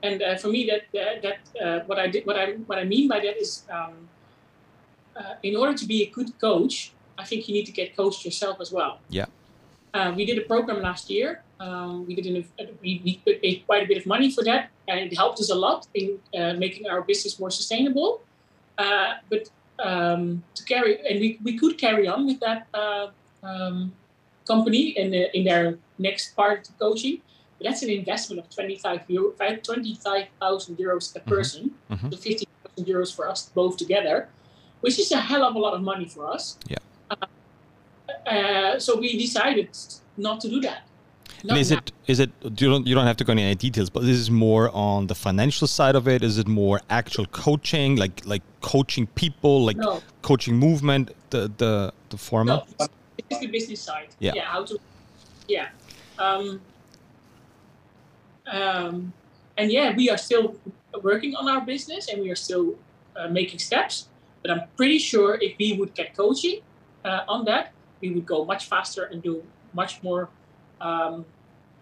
[0.02, 2.84] And uh, for me, that that, that uh, what I did, what I what I
[2.84, 3.94] mean by that is, um,
[5.16, 8.24] uh, in order to be a good coach, I think you need to get coached
[8.24, 9.00] yourself as well.
[9.08, 9.26] Yeah.
[9.94, 11.42] Uh, we did a program last year.
[11.60, 12.44] Um, we did an,
[12.80, 15.54] we, we paid quite a bit of money for that, and it helped us a
[15.54, 18.22] lot in uh, making our business more sustainable.
[18.76, 23.08] Uh, but um, to carry, and we, we could carry on with that uh,
[23.42, 23.92] um,
[24.46, 27.20] company in, the, in their next part of coaching.
[27.58, 31.28] But that's an investment of 25 euro, 25,000 euros a mm-hmm.
[31.28, 32.10] person, mm-hmm.
[32.10, 34.28] so 50,000 euros for us both together,
[34.80, 36.56] which is a hell of a lot of money for us.
[36.68, 36.76] Yeah.
[38.26, 39.70] Uh, so we decided
[40.16, 40.82] not to do that.
[41.44, 43.54] Not and is it is it you don't you don't have to go into any
[43.54, 46.22] details, but this is more on the financial side of it.
[46.22, 50.02] Is it more actual coaching, like like coaching people, like no.
[50.22, 52.66] coaching movement, the the the format?
[52.80, 52.86] No,
[53.18, 54.08] it's the business side.
[54.18, 54.32] Yeah.
[54.34, 54.44] Yeah.
[54.46, 54.78] How to?
[55.46, 55.68] Yeah.
[56.18, 56.60] Um,
[58.50, 59.12] um,
[59.56, 60.56] and yeah, we are still
[61.02, 62.76] working on our business and we are still
[63.16, 64.08] uh, making steps.
[64.42, 66.60] But I'm pretty sure if we would get coaching
[67.04, 70.28] uh, on that, we would go much faster and do much more
[70.80, 71.24] um,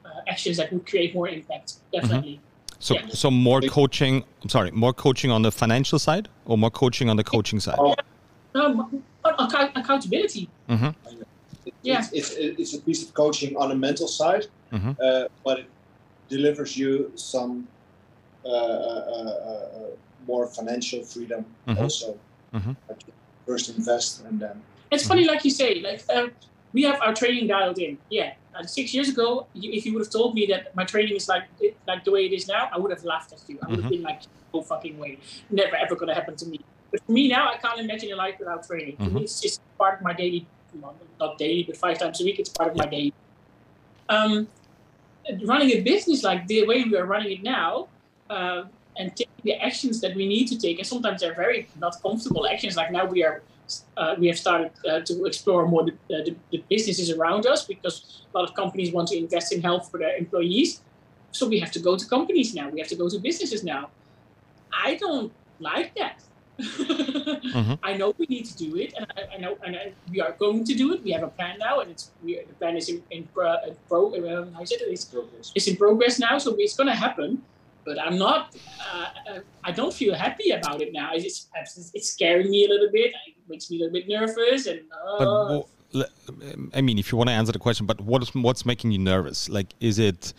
[0.05, 1.75] uh, actions that would create more impact.
[1.93, 2.35] Definitely.
[2.35, 2.43] Mm-hmm.
[2.79, 3.07] So, yeah.
[3.09, 4.25] so more coaching.
[4.43, 7.79] I'm sorry, more coaching on the financial side, or more coaching on the coaching side.
[8.55, 10.49] Um, account- accountability.
[10.69, 10.91] Mm-hmm.
[11.83, 14.93] Yeah, it's, it's, it's, a piece of coaching on the mental side, mm-hmm.
[15.03, 15.67] uh, but it
[16.29, 17.67] delivers you some
[18.45, 19.69] uh, uh, uh
[20.27, 21.83] more financial freedom mm-hmm.
[21.83, 22.19] also.
[22.53, 22.73] Mm-hmm.
[23.47, 26.29] First invest and then it's funny, like you say, like uh,
[26.73, 27.99] we have our training dialed in.
[28.11, 31.29] Yeah, and six years ago, if you would have told me that my training is
[31.29, 31.45] like
[31.87, 33.59] like the way it is now, I would have laughed at you.
[33.63, 33.89] I would have mm-hmm.
[33.91, 35.19] been like, "No fucking way,
[35.51, 38.37] never ever gonna happen to me." But for me now, I can't imagine a life
[38.39, 38.97] without training.
[38.97, 39.19] Mm-hmm.
[39.19, 40.47] It's just part of my daily,
[41.21, 42.39] not daily, but five times a week.
[42.39, 43.13] It's part of my day.
[44.09, 44.49] Um,
[45.45, 47.89] running a business like the way we are running it now,
[48.31, 48.65] uh,
[48.97, 52.47] and taking the actions that we need to take, and sometimes they're very not comfortable
[52.47, 52.77] actions.
[52.77, 53.43] Like now we are
[53.97, 57.65] uh, we have started uh, to explore more the, uh, the, the, businesses around us
[57.65, 60.83] because a lot of companies want to invest in health for their employees.
[61.33, 62.69] So we have to go to companies now.
[62.69, 63.91] We have to go to businesses now.
[64.73, 66.23] I don't like that.
[66.61, 67.75] mm-hmm.
[67.83, 70.33] I know we need to do it, and I, I know, and I, we are
[70.33, 71.05] going to do it.
[71.05, 73.57] We have a plan now, and it's we, the plan is in, in pro,
[73.89, 74.81] pro um, how is it?
[74.87, 75.15] It's,
[75.55, 77.43] it's in progress now, so it's going to happen
[77.87, 78.55] but I'm not.
[78.93, 81.11] Uh, uh, I don't feel happy about it now.
[81.15, 81.49] It's,
[81.95, 83.15] it's scaring me a little bit.
[83.29, 84.67] It makes me a little bit nervous.
[84.67, 86.11] And uh, but,
[86.75, 88.99] I mean, if you want to answer the question, but what is what's making you
[88.99, 89.49] nervous?
[89.49, 90.35] Like, is it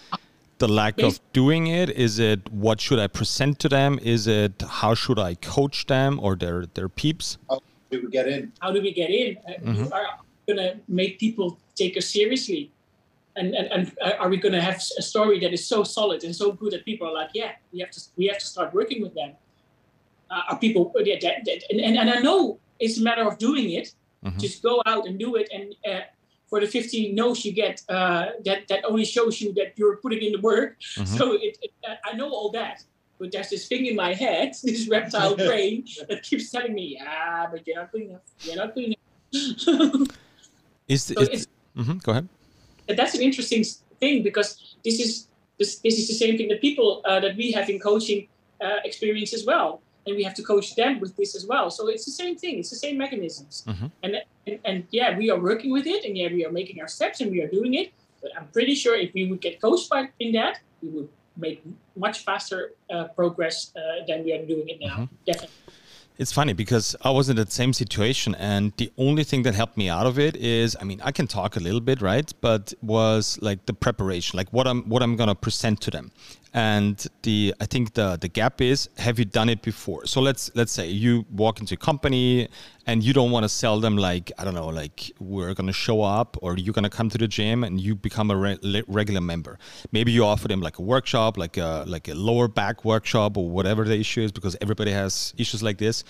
[0.60, 1.90] the lack of doing it?
[1.90, 3.98] Is it what should I present to them?
[4.04, 7.38] Is it how should I coach them or their their peeps?
[7.50, 8.52] How do we get in?
[8.60, 9.38] How do we get in?
[9.38, 9.84] Uh, mm-hmm.
[9.86, 10.08] You are
[10.50, 12.72] gonna make people take us seriously
[13.38, 16.24] and, and, and uh, are we going to have a story that is so solid
[16.24, 18.74] and so good that people are like, yeah, we have to we have to start
[18.74, 19.34] working with them?
[20.30, 23.26] Uh, are people uh, yeah, that, that, and, and, and I know it's a matter
[23.28, 23.94] of doing it.
[24.26, 24.40] Mm-hmm.
[24.40, 26.02] Just go out and do it, and uh,
[26.48, 30.22] for the 15 no's you get, uh, that that only shows you that you're putting
[30.22, 30.80] in the work.
[30.80, 31.18] Mm-hmm.
[31.18, 31.72] So it, it,
[32.04, 32.84] I know all that,
[33.20, 37.48] but there's this thing in my head, this reptile brain that keeps telling me, "Ah,
[37.52, 38.22] but you're not good enough.
[38.42, 38.98] You're not good enough.
[40.88, 41.48] is, the, so is
[41.78, 42.28] mm-hmm, go ahead
[42.96, 43.64] that's an interesting
[44.00, 47.52] thing because this is this, this is the same thing that people uh, that we
[47.52, 48.28] have in coaching
[48.62, 49.82] uh, experience as well.
[50.06, 51.70] And we have to coach them with this as well.
[51.70, 52.60] So it's the same thing.
[52.60, 53.66] It's the same mechanisms.
[53.68, 53.88] Mm-hmm.
[54.04, 56.88] and, and, and yeah we are working with it and yeah we are making our
[56.88, 57.92] steps and we are doing it.
[58.22, 61.64] But i'm pretty sure if we would get coached by, in that we would make
[61.96, 64.96] much faster uh, progress uh, than we are doing it now.
[64.96, 65.16] Mm-hmm.
[65.26, 65.67] definitely
[66.18, 69.78] it's funny because I was in that same situation, and the only thing that helped
[69.78, 72.32] me out of it is, I mean, I can talk a little bit, right?
[72.42, 76.12] But was like the preparation, like what I'm what I'm gonna present to them,
[76.54, 80.06] and the I think the the gap is have you done it before?
[80.06, 82.48] So let's let's say you walk into a company
[82.86, 86.02] and you don't want to sell them like I don't know like we're gonna show
[86.02, 89.60] up or you're gonna come to the gym and you become a re- regular member.
[89.92, 93.50] Maybe you offer them like a workshop, like a like a lower back workshop or
[93.50, 96.04] whatever the issue is because everybody has issues like this.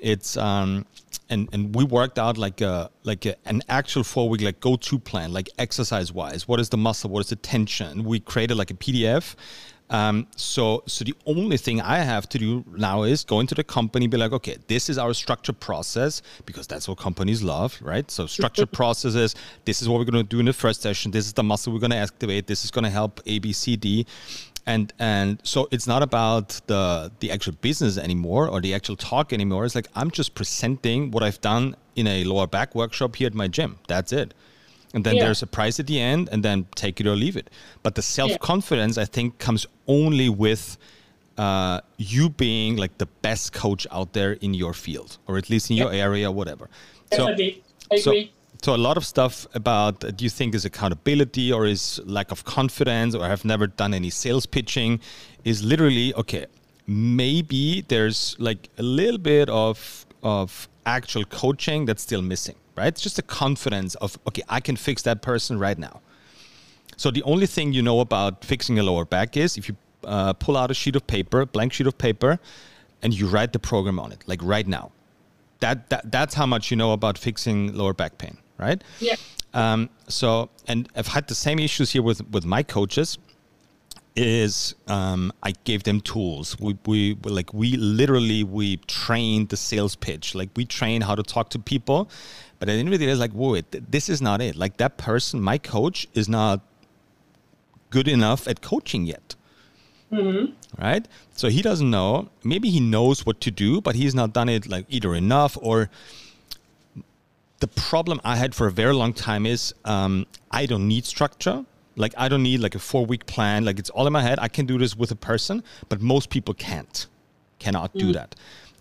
[0.00, 0.86] It's um
[1.28, 4.76] and and we worked out like a like a, an actual four week like go
[4.76, 6.46] to plan like exercise wise.
[6.46, 7.10] What is the muscle?
[7.10, 8.04] What is the tension?
[8.04, 9.34] We created like a PDF
[9.88, 13.62] um, so, so the only thing I have to do now is go into the
[13.62, 18.10] company, be like, okay, this is our structured process because that's what companies love, right?
[18.10, 19.34] So, structured processes.
[19.64, 21.12] This is what we're going to do in the first session.
[21.12, 22.46] This is the muscle we're going to activate.
[22.46, 24.06] This is going to help A, B, C, D,
[24.66, 29.32] and and so it's not about the the actual business anymore or the actual talk
[29.32, 29.64] anymore.
[29.64, 33.34] It's like I'm just presenting what I've done in a lower back workshop here at
[33.34, 33.78] my gym.
[33.88, 34.34] That's it
[34.96, 35.24] and then yeah.
[35.24, 37.50] there's a price at the end and then take it or leave it
[37.82, 39.02] but the self-confidence yeah.
[39.02, 40.76] i think comes only with
[41.38, 45.70] uh, you being like the best coach out there in your field or at least
[45.70, 46.70] in your area whatever
[47.12, 47.26] so,
[47.98, 48.14] so,
[48.66, 52.44] so a lot of stuff about do you think is accountability or is lack of
[52.44, 55.00] confidence or I've never done any sales pitching
[55.44, 56.46] is literally okay
[56.86, 62.88] maybe there's like a little bit of of actual coaching that's still missing right?
[62.88, 66.00] It's just a confidence of, okay, I can fix that person right now.
[66.96, 70.32] So the only thing you know about fixing a lower back is if you uh,
[70.34, 72.38] pull out a sheet of paper, blank sheet of paper,
[73.02, 74.92] and you write the program on it, like right now.
[75.60, 78.82] That, that that's how much you know about fixing lower back pain, right?
[79.00, 79.16] Yeah.
[79.54, 83.18] Um, so, and I've had the same issues here with with my coaches
[84.16, 86.58] is um, I gave them tools.
[86.58, 90.34] We, we like we literally we trained the sales pitch.
[90.34, 92.10] Like we train how to talk to people,
[92.58, 94.56] but at the end of the day, it's like, whoa, this is not it.
[94.56, 96.60] Like that person, my coach, is not
[97.90, 99.36] good enough at coaching yet.
[100.10, 100.52] Mm-hmm.
[100.82, 101.06] Right?
[101.34, 102.30] So he doesn't know.
[102.42, 105.90] Maybe he knows what to do, but he's not done it like either enough or.
[107.60, 111.64] The problem I had for a very long time is um, I don't need structure
[111.96, 113.64] like I don't need like a four week plan.
[113.64, 114.38] Like it's all in my head.
[114.40, 117.06] I can do this with a person, but most people can't,
[117.58, 118.14] cannot do mm.
[118.14, 118.34] that.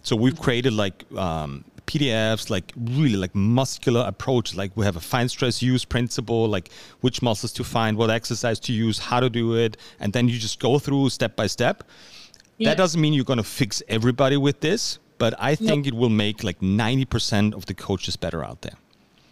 [0.03, 4.53] So we've created like um, PDFs, like really like muscular approach.
[4.53, 6.69] Like we have a find stress use principle, like
[7.01, 10.37] which muscles to find, what exercise to use, how to do it, and then you
[10.37, 11.83] just go through step by step.
[12.57, 12.69] Yeah.
[12.69, 16.09] That doesn't mean you're going to fix everybody with this, but I think it will
[16.09, 18.75] make like 90% of the coaches better out there.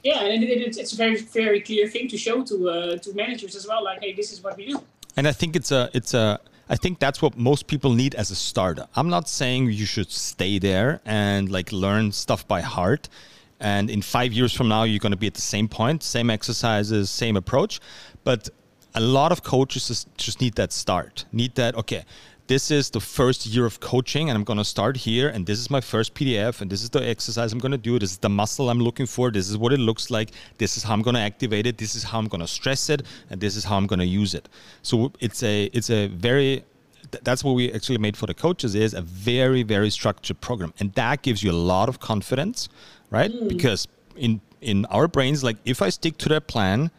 [0.04, 3.14] Yeah, and it, it, it's a very very clear thing to show to uh, to
[3.14, 3.84] managers as well.
[3.84, 4.84] Like, hey, this is what we do.
[5.16, 8.32] And I think it's a it's a I think that's what most people need as
[8.32, 8.88] a starter.
[8.96, 13.10] I'm not saying you should stay there and like learn stuff by heart.
[13.60, 16.30] And in five years from now, you're going to be at the same point, same
[16.30, 17.80] exercises, same approach.
[18.24, 18.50] But
[18.96, 22.04] a lot of coaches just need that start, need that, okay,
[22.54, 25.58] this is the first year of coaching and I'm going to start here and this
[25.58, 27.98] is my first PDF and this is the exercise I'm going to do.
[27.98, 29.32] This is the muscle I'm looking for.
[29.32, 30.30] This is what it looks like.
[30.60, 31.80] This is how I'm going to activate it.
[31.80, 34.12] This is how I'm going to stress it and this is how I'm going to
[34.22, 34.50] use it.
[34.84, 36.64] So it's a it's a very
[37.24, 40.94] that's what we actually made for the coaches is a very very structured program and
[40.94, 42.70] that gives you a lot of confidence
[43.10, 43.48] right mm.
[43.48, 46.90] because in in our brains like if i stick to that plan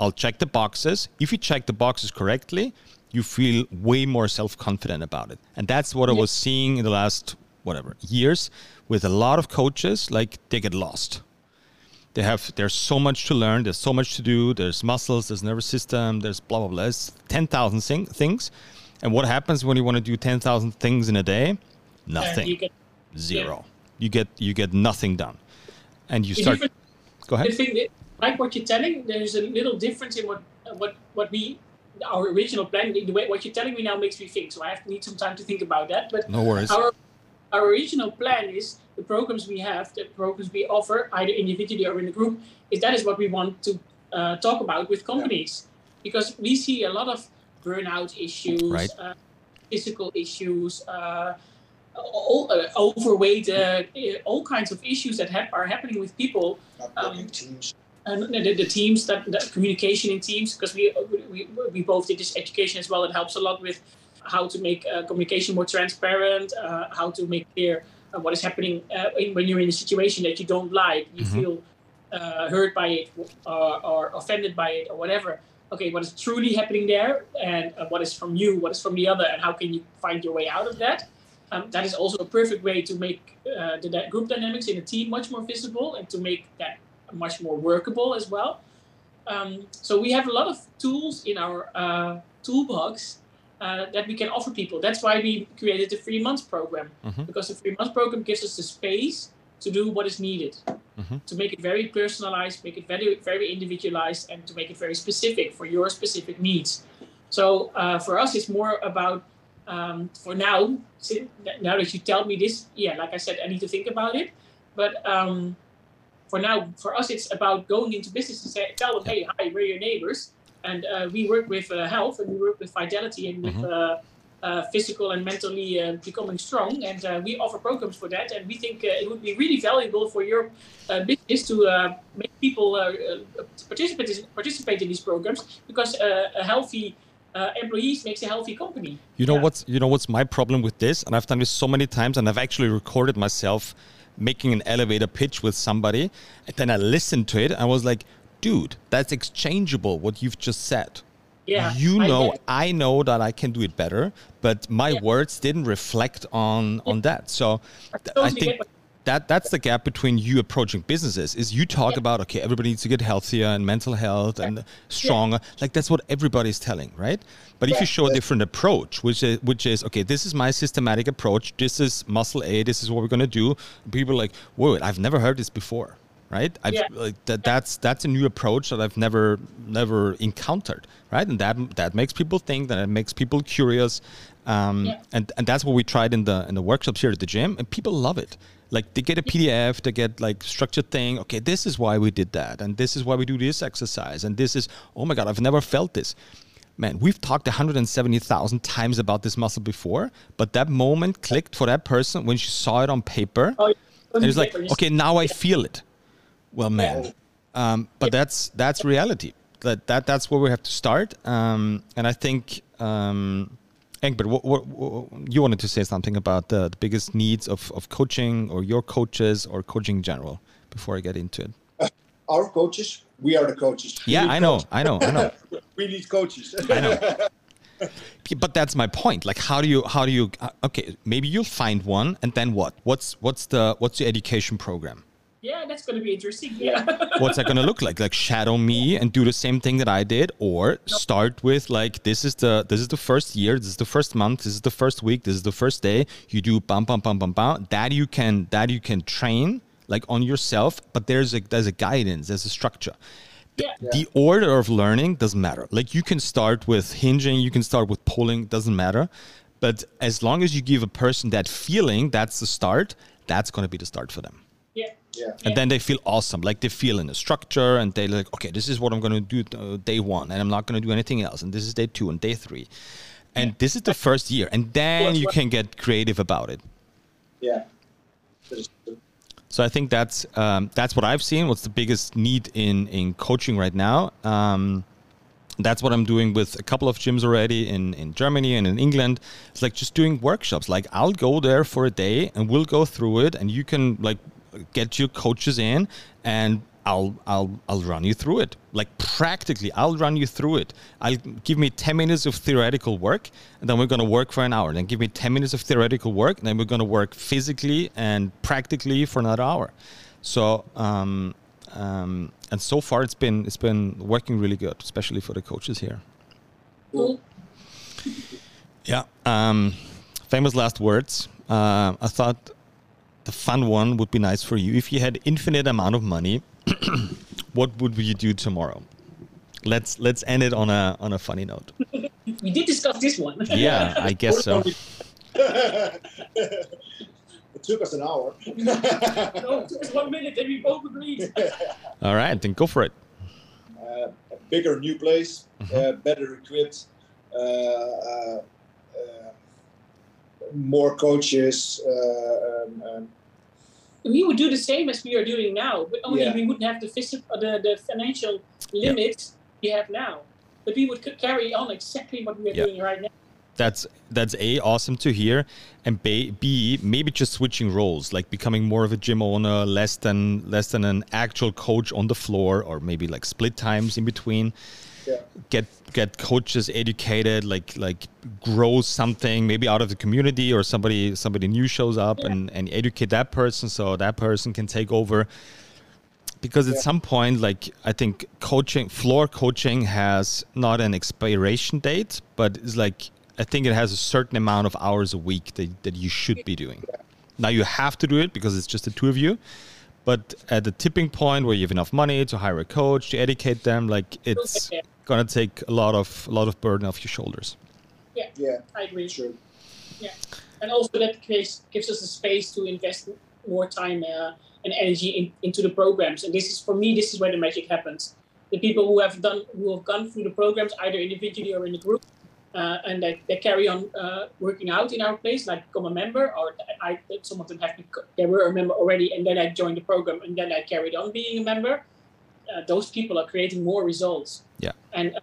[0.00, 2.72] i'll check the boxes if you check the boxes correctly
[3.12, 6.90] you feel way more self-confident about it and that's what i was seeing in the
[6.90, 8.50] last whatever years
[8.88, 11.22] with a lot of coaches like they get lost
[12.14, 15.42] they have there's so much to learn there's so much to do there's muscles there's
[15.42, 18.50] nervous system there's blah blah blah there's 10,000 thing, things
[19.02, 21.58] and what happens when you want to do 10,000 things in a day?
[22.06, 22.56] Nothing.
[22.56, 22.72] Get,
[23.16, 23.64] Zero.
[23.64, 23.72] Yeah.
[23.98, 25.36] You get you get nothing done.
[26.08, 26.60] And you start
[27.26, 27.54] Go ahead.
[27.54, 27.86] Thing
[28.20, 30.42] like what you're telling, there's a little difference in what
[30.76, 31.58] what what we
[32.06, 34.52] our original plan, the way what you're telling me now makes me think.
[34.52, 36.10] So I have to need some time to think about that.
[36.10, 36.70] But no worries.
[36.70, 36.92] Our,
[37.52, 41.98] our original plan is the programs we have, the programs we offer, either individually or
[41.98, 43.78] in a group, is that is what we want to
[44.12, 46.02] uh, talk about with companies, yeah.
[46.02, 47.26] because we see a lot of
[47.64, 48.90] burnout issues, right.
[48.98, 49.14] uh,
[49.70, 51.34] physical issues, uh,
[51.94, 53.82] all, uh, overweight, uh,
[54.24, 56.58] all kinds of issues that ha- are happening with people.
[56.96, 57.74] Um, teams.
[58.06, 60.92] And the, the teams that, that, communication in teams because we,
[61.30, 63.04] we we both did this education as well.
[63.04, 63.80] It helps a lot with
[64.22, 68.82] how to make uh, communication more transparent, uh, how to make clear what is happening
[69.18, 71.40] in, when you're in a situation that you don't like, you mm-hmm.
[71.40, 71.62] feel
[72.48, 73.10] hurt by it
[73.46, 75.40] or, or offended by it or whatever
[75.72, 78.94] okay, what is truly happening there, and uh, what is from you, what is from
[78.94, 81.08] the other, and how can you find your way out of that?
[81.52, 84.80] Um, that is also a perfect way to make uh, the group dynamics in a
[84.80, 86.78] team much more visible and to make that
[87.12, 88.60] much more workable as well.
[89.26, 93.18] Um, so we have a lot of tools in our uh, toolbox
[93.60, 94.80] uh, that we can offer people.
[94.80, 97.24] That's why we created the three months program mm-hmm.
[97.24, 101.18] because the three months program gives us the space to do what is needed mm-hmm.
[101.26, 104.94] to make it very personalized make it very very individualized and to make it very
[104.94, 106.82] specific for your specific needs
[107.28, 109.22] so uh, for us it's more about
[109.68, 110.76] um, for now
[111.60, 114.14] now that you tell me this yeah like i said i need to think about
[114.14, 114.30] it
[114.74, 115.56] but um,
[116.30, 119.50] for now for us it's about going into business and say tell them hey hi
[119.54, 120.32] we're your neighbors
[120.64, 123.72] and uh, we work with uh, health and we work with fidelity and with mm-hmm.
[123.72, 123.96] Uh,
[124.42, 126.82] uh, physical and mentally uh, becoming strong.
[126.82, 128.32] And uh, we offer programs for that.
[128.32, 130.50] And we think uh, it would be really valuable for your
[130.88, 132.72] uh, business to uh, make people
[133.68, 136.96] participate, participate in these programs because a healthy
[137.62, 138.98] employees makes a healthy company.
[139.18, 139.42] You know yeah.
[139.42, 142.16] what's you know what's my problem with this, and I've done this so many times,
[142.16, 143.74] and I've actually recorded myself
[144.20, 146.10] making an elevator pitch with somebody,
[146.46, 147.50] and then I listened to it.
[147.50, 148.04] And I was like,
[148.40, 149.98] dude, that's exchangeable.
[149.98, 151.02] What you've just said
[151.50, 155.00] yeah, you know I, I, know that i can do it better but my yeah.
[155.00, 157.60] words didn't reflect on on that so
[158.16, 158.60] I think
[159.04, 161.98] that that's the gap between you approaching businesses is you talk yeah.
[161.98, 166.00] about okay everybody needs to get healthier and mental health and stronger like that's what
[166.08, 167.22] everybody's telling right
[167.58, 170.50] but if you show a different approach which is which is okay this is my
[170.50, 173.56] systematic approach this is muscle a this is what we're going to do
[173.90, 175.96] people are like whoa i've never heard this before
[176.30, 176.56] right?
[176.62, 176.86] I've, yeah.
[176.92, 181.26] like that, that's that's a new approach that I've never never encountered, right?
[181.26, 184.00] And that that makes people think, that it makes people curious,
[184.46, 185.02] um, yeah.
[185.12, 187.56] and and that's what we tried in the in the workshops here at the gym,
[187.58, 188.36] and people love it.
[188.70, 191.18] Like they get a PDF, they get like structured thing.
[191.20, 194.24] Okay, this is why we did that, and this is why we do this exercise,
[194.24, 196.14] and this is oh my god, I've never felt this.
[196.76, 201.84] Man, we've talked 170,000 times about this muscle before, but that moment clicked for that
[201.84, 203.54] person when she saw it on paper.
[203.58, 203.74] Oh,
[204.14, 205.82] and it's like, okay, now I feel it
[206.52, 207.12] well, man.
[207.54, 209.32] Um, but that's that's reality.
[209.60, 211.14] That that that's where we have to start.
[211.26, 213.56] Um, and I think, um,
[214.02, 217.70] Egbert, what, what, what, you wanted to say something about the, the biggest needs of,
[217.72, 221.50] of coaching or your coaches or coaching in general before I get into it.
[221.78, 221.88] Uh,
[222.28, 223.98] our coaches, we are the coaches.
[224.06, 224.68] Yeah, I know, coaches.
[224.72, 225.30] I know, I know.
[225.76, 226.54] we need coaches.
[226.70, 227.16] I know.
[228.38, 231.42] but that's my point like how do you how do you uh, okay maybe you'll
[231.42, 235.02] find one and then what what's what's the what's the education program
[235.42, 236.52] yeah, that's going to be interesting.
[236.56, 236.84] Yeah.
[237.18, 237.98] What's that going to look like?
[237.98, 242.02] Like shadow me and do the same thing that I did, or start with like
[242.02, 244.60] this is the this is the first year, this is the first month, this is
[244.60, 246.06] the first week, this is the first day.
[246.28, 247.66] You do bam bam bam bam bum.
[247.70, 251.72] That you can that you can train like on yourself, but there's a there's a
[251.72, 252.94] guidance, there's a structure.
[253.56, 253.74] Yeah.
[253.92, 255.66] The order of learning doesn't matter.
[255.70, 259.08] Like you can start with hinging, you can start with pulling, doesn't matter.
[259.60, 262.94] But as long as you give a person that feeling, that's the start.
[263.26, 264.40] That's going to be the start for them.
[264.74, 264.92] Yeah.
[265.12, 265.32] Yeah.
[265.44, 268.50] And then they feel awesome, like they feel in a structure, and they like, okay,
[268.50, 270.86] this is what I'm going to do uh, day one, and I'm not going to
[270.86, 272.68] do anything else, and this is day two and day three,
[273.34, 276.60] And this is the first year, and then you can get creative about it.
[277.40, 277.64] Yeah.
[279.48, 281.48] So I think that's um, that's what I've seen.
[281.48, 284.12] What's the biggest need in in coaching right now?
[284.24, 284.84] Um,
[285.58, 288.78] that's what I'm doing with a couple of gyms already in in Germany and in
[288.78, 289.20] England.
[289.50, 290.68] It's like just doing workshops.
[290.68, 293.96] Like I'll go there for a day and we'll go through it, and you can
[294.00, 294.18] like
[294.72, 295.88] get your coaches in
[296.24, 298.56] and I'll I'll I'll run you through it.
[298.72, 300.72] Like practically, I'll run you through it.
[301.00, 303.28] I'll give me 10 minutes of theoretical work,
[303.60, 304.72] and then we're gonna work for an hour.
[304.72, 308.32] Then give me 10 minutes of theoretical work, and then we're gonna work physically and
[308.42, 309.72] practically for another hour.
[310.22, 311.34] So um,
[311.72, 315.78] um, and so far it's been it's been working really good, especially for the coaches
[315.78, 316.00] here.
[316.92, 317.20] Cool.
[318.84, 319.04] Yeah.
[319.26, 319.74] Um,
[320.28, 321.28] famous last words.
[321.48, 322.50] Uh, I thought
[323.30, 324.74] the fun one would be nice for you.
[324.74, 326.42] If you had infinite amount of money,
[327.58, 328.82] what would you do tomorrow?
[329.64, 331.70] Let's let's end it on a on a funny note.
[332.44, 333.36] we did discuss this one.
[333.66, 334.62] Yeah, I guess so.
[335.34, 336.00] it
[337.62, 338.34] took us an hour.
[338.56, 338.72] no,
[339.62, 341.32] it took us one minute and we both agreed.
[342.02, 342.92] All right, then go for it.
[343.80, 345.74] Uh, a bigger new place, Mhm.
[345.76, 346.78] uh, better equipped,
[347.32, 348.40] uh, uh,
[349.00, 349.30] uh,
[350.74, 351.80] more coaches.
[351.86, 351.90] Uh,
[352.50, 353.08] um, um,
[354.04, 356.34] we would do the same as we are doing now, but only Yeah.
[356.34, 358.40] we wouldn't have the, physical, the, the financial
[358.72, 360.20] limits we have now.
[360.64, 362.64] But we would carry on exactly what we are Yeah.
[362.66, 363.08] doing right now.
[363.56, 365.44] That's that's a awesome to hear,
[365.84, 369.96] and b, b maybe just switching roles, like becoming more of a gym owner, less
[369.96, 374.04] than less than an actual coach on the floor, or maybe like split times in
[374.06, 374.54] between.
[375.10, 375.16] Yeah.
[375.54, 375.66] get
[375.98, 378.00] get coaches educated like like
[378.48, 382.30] grow something maybe out of the community or somebody somebody new shows up Yeah.
[382.30, 385.18] and and educate that person so that person can take over
[386.40, 386.80] because at Yeah.
[386.88, 392.76] some point like i think coaching floor coaching has not an expiration date but it's
[392.84, 393.00] like
[393.42, 396.40] i think it has a certain amount of hours a week that, that you should
[396.44, 396.80] be doing
[397.44, 399.32] now you have to do it because it's just the two of you
[400.04, 403.16] but at the tipping point where you have enough money to hire a coach to
[403.18, 404.70] educate them like it's.
[405.10, 407.48] Gonna take a lot of a lot of burden off your shoulders
[408.18, 409.08] Yeah, yeah, I agree.
[409.08, 409.32] sure.
[410.62, 413.08] And also that gives, gives us the space to invest
[413.48, 414.32] more time uh,
[414.64, 416.24] and energy in, into the programs.
[416.24, 418.14] And this is, for me, this is where the magic happens.
[418.52, 421.74] The people who have done, who have gone through the programs, either individually or in
[421.74, 422.02] a group,
[422.54, 425.94] uh, and they, they carry on uh, working out in our place, like become a
[426.02, 426.46] member, or
[426.82, 429.76] I, some of them have become, they were a member already, and then I joined
[429.76, 431.74] the program, and then I carried on being a member.
[432.52, 434.42] Uh, those people are creating more results.
[434.60, 434.72] Yeah.
[434.92, 435.20] And uh,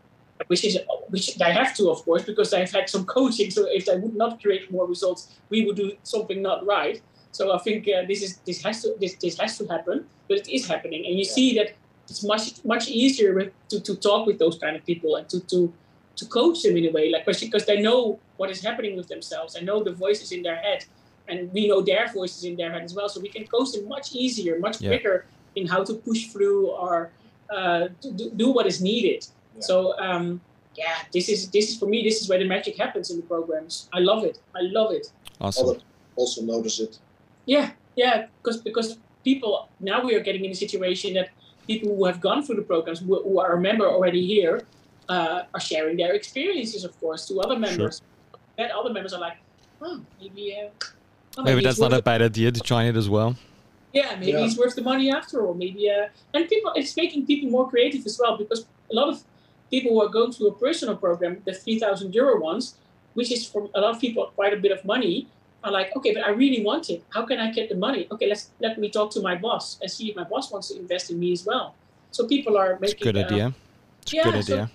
[0.48, 0.78] which is
[1.10, 3.50] which they have to, of course, because they've had some coaching.
[3.52, 7.02] So if they would not create more results, we would do something not right.
[7.32, 10.38] So I think uh, this is this has to this, this has to happen, but
[10.40, 11.38] it is happening, and you Yeah.
[11.38, 11.70] see that
[12.10, 15.40] it's much much easier with, to, to talk with those kind of people and to
[15.52, 15.74] to
[16.20, 19.54] to coach them in a way, like because they know what is happening with themselves.
[19.54, 20.86] They know the voices in their head,
[21.28, 23.10] and we know their voices in their head as well.
[23.10, 24.90] So we can coach them much easier, much Yeah.
[24.92, 25.26] quicker
[25.56, 27.12] in how to push through or
[27.50, 29.26] uh, do, do what is needed.
[29.56, 29.62] Yeah.
[29.62, 30.42] So um,
[30.76, 32.04] yeah, this is this is for me.
[32.04, 33.90] This is where the magic happens in the programs.
[33.94, 34.40] I love it.
[34.56, 35.12] I love it.
[35.40, 35.82] awesome
[36.18, 37.00] also notice it.
[37.46, 41.30] Yeah, yeah, because because people now we are getting in a situation that
[41.68, 44.64] people who have gone through the programs who, who are a member already here
[45.10, 48.02] uh, are sharing their experiences, of course, to other members.
[48.02, 48.40] Sure.
[48.58, 49.38] Then other members are like,
[49.82, 50.58] oh, maybe.
[50.58, 50.70] Uh,
[51.38, 53.36] oh, maybe it's that's not a bad idea to join it as well
[53.94, 54.46] yeah, maybe Yeah.
[54.46, 55.54] it's worth the money after all.
[55.54, 59.24] Maybe, uh, and people, it's making people more creative as well because a lot of
[59.72, 62.76] people who are going through a personal program, the three thousand euro ones,
[63.14, 65.28] which is for a lot of people quite a bit of money,
[65.64, 67.04] are like, okay, but I really want it.
[67.10, 68.08] How can I get the money?
[68.12, 70.80] Okay, let's let me talk to my boss and see if my boss wants to
[70.80, 71.76] invest in me as well.
[72.12, 73.54] So people are it's a making good uh, idea
[74.02, 74.72] it's a yeah, good so- idea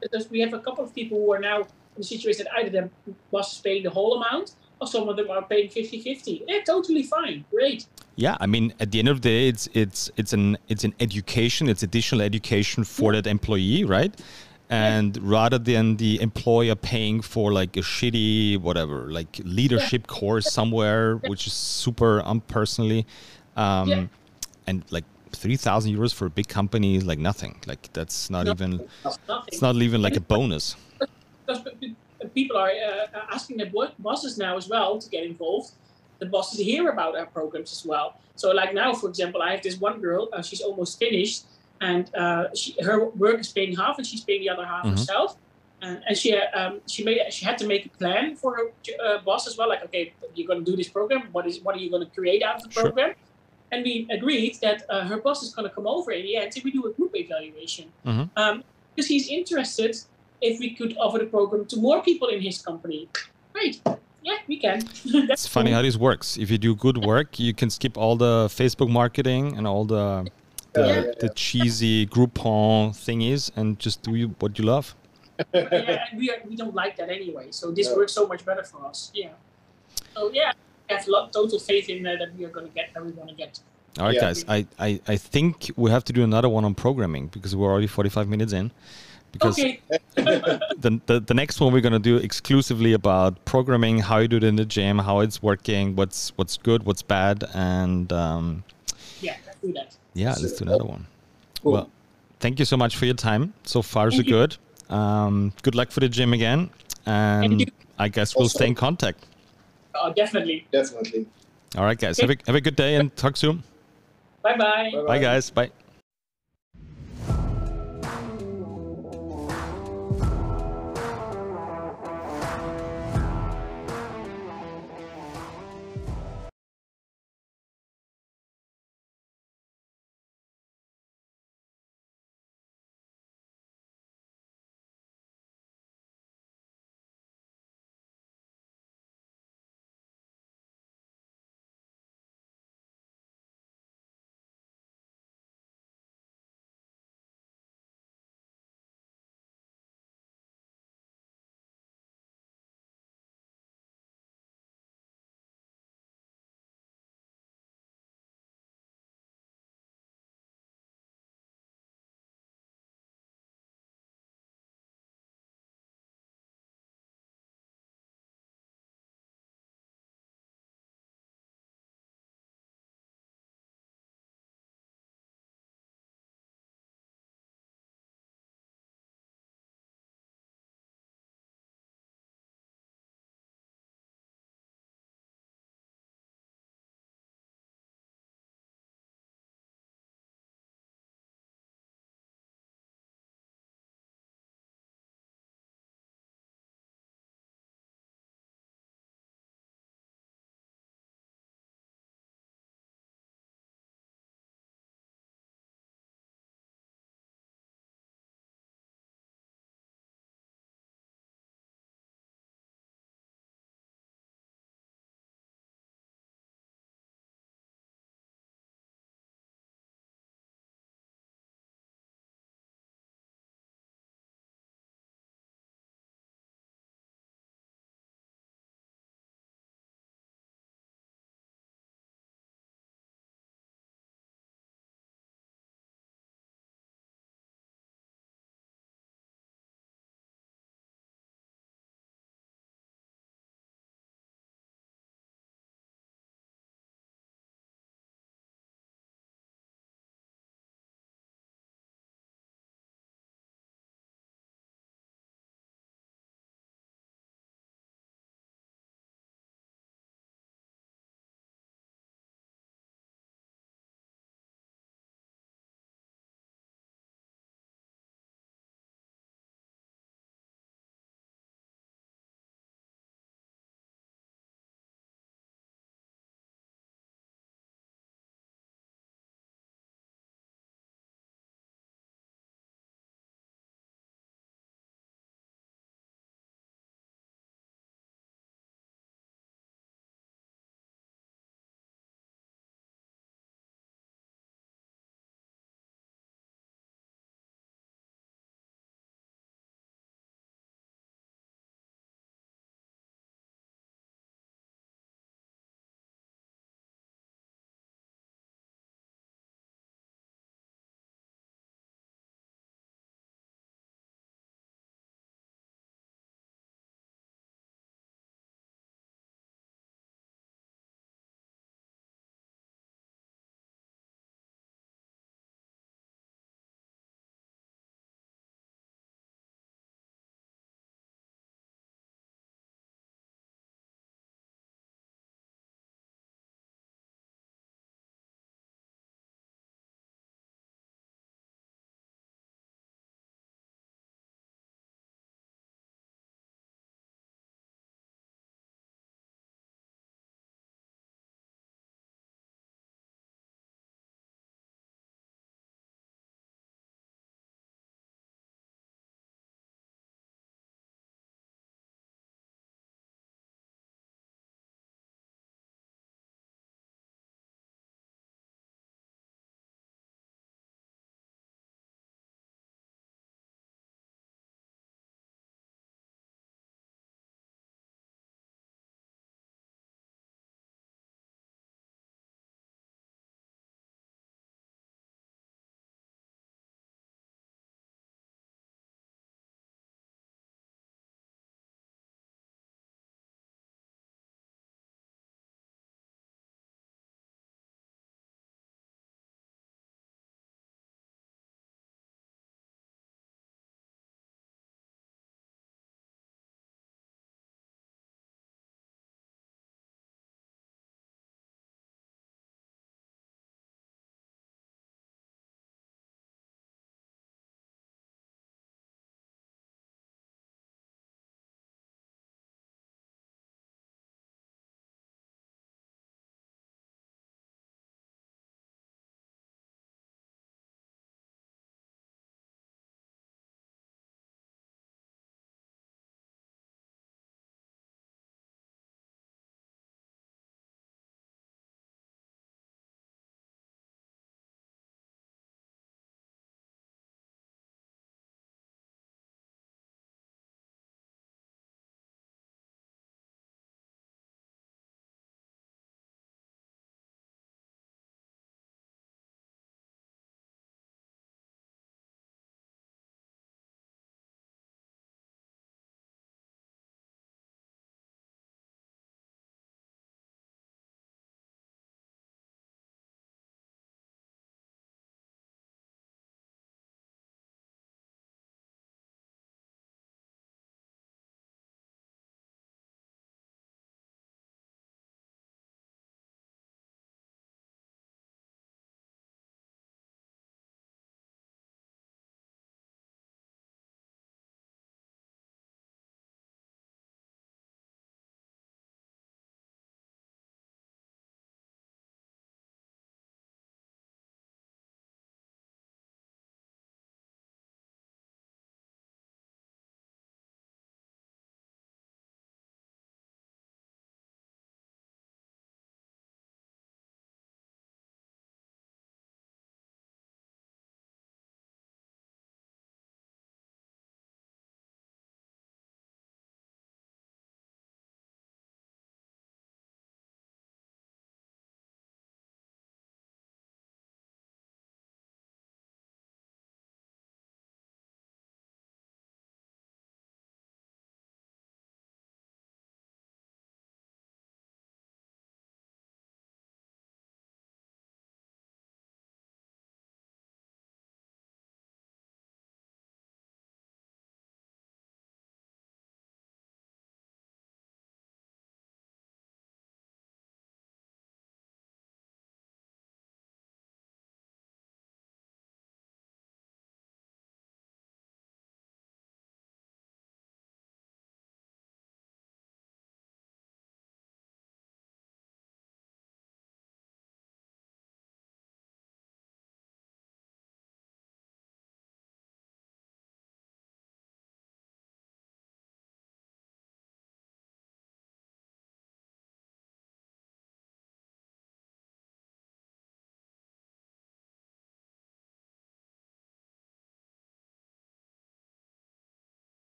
[0.00, 1.66] because we have a couple of people who are now in
[1.98, 2.90] the situation that either their
[3.30, 6.44] boss is paying the whole amount or some of them are paying 50-50.
[6.48, 7.44] Yeah, totally fine.
[7.50, 7.84] Great.
[8.20, 10.92] Yeah, I mean, at the end of the day, it's it's it's an it's an
[11.00, 14.12] education, it's additional education for that employee, right?
[14.68, 21.16] And rather than the employer paying for like a shitty whatever, like leadership course somewhere,
[21.30, 23.04] which is super unpersonally,
[23.56, 24.06] um, Yeah.
[24.66, 27.54] and like three thousand euros for a big company is like nothing.
[27.66, 28.52] Like that's not No.
[28.52, 28.70] even
[29.02, 29.18] That's
[29.48, 30.76] it's not even like a bonus.
[31.46, 35.70] because p- p- people are uh, asking their bosses now as well to get involved.
[36.20, 38.08] The bosses hear about our programs as well.
[38.36, 40.28] So, like now, for example, I have this one girl.
[40.32, 41.44] Uh, she's almost finished,
[41.80, 44.90] and uh, she, her work is paying half, and she's paying the other half Mhm.
[44.92, 45.36] herself.
[45.82, 48.64] And, and she uh, um, she made she had to make a plan for her
[49.06, 49.68] uh, boss as well.
[49.74, 51.22] Like, okay, you're going to do this program.
[51.32, 52.82] What is what are you going to create out of the Sure.
[52.84, 53.14] program?
[53.72, 56.52] And we agreed that uh, her boss is going to come over in the end,
[56.54, 58.28] and we do a group evaluation Mhm.
[58.36, 58.54] um,
[58.94, 59.92] because he's interested
[60.48, 63.08] if we could offer the program to more people in his company.
[63.54, 63.76] Right.
[64.22, 64.82] Yeah, we can.
[65.04, 66.36] it's funny how this works.
[66.36, 70.26] If you do good work, you can skip all the Facebook marketing and all the
[70.72, 74.94] the, Yeah, yeah, the cheesy Groupon thingies and just do you, what you love.
[75.52, 77.46] yeah, and we, are, we don't like that anyway.
[77.50, 77.96] So this No.
[77.96, 79.10] works so much better for us.
[79.14, 79.30] Yeah.
[80.14, 80.52] So yeah,
[80.88, 83.10] I have lot, total faith in uh, that we are going to get that we're
[83.10, 83.58] going to get.
[83.98, 84.20] All right, Yeah.
[84.20, 84.44] guys.
[84.46, 87.88] I, I, I think we have to do another one on programming because we're already
[87.88, 88.70] 45 minutes in.
[89.32, 89.80] Because Okay.
[90.14, 94.36] the, the, the next one we're going to do exclusively about programming, how you do
[94.36, 98.64] it in the gym, how it's working, what's what's good, what's bad, and um,
[99.20, 99.96] Yeah, let's do that.
[100.14, 101.06] yeah, let's do another one.
[101.62, 101.72] Cool.
[101.72, 101.90] Well,
[102.40, 103.54] thank you so much for your time.
[103.64, 104.24] So far, so you.
[104.24, 104.56] good.
[104.88, 106.70] Um, good luck for the gym again,
[107.06, 107.70] and.
[108.00, 109.26] I guess we'll stay in contact.
[109.94, 110.66] Oh, definitely.
[110.72, 111.26] Definitely.
[111.76, 112.18] All right, guys.
[112.18, 113.62] Have a, have a good day and talk soon.
[114.42, 114.90] Bye bye.
[114.90, 115.06] Bye-bye.
[115.06, 115.50] Bye, guys.
[115.50, 115.70] Bye.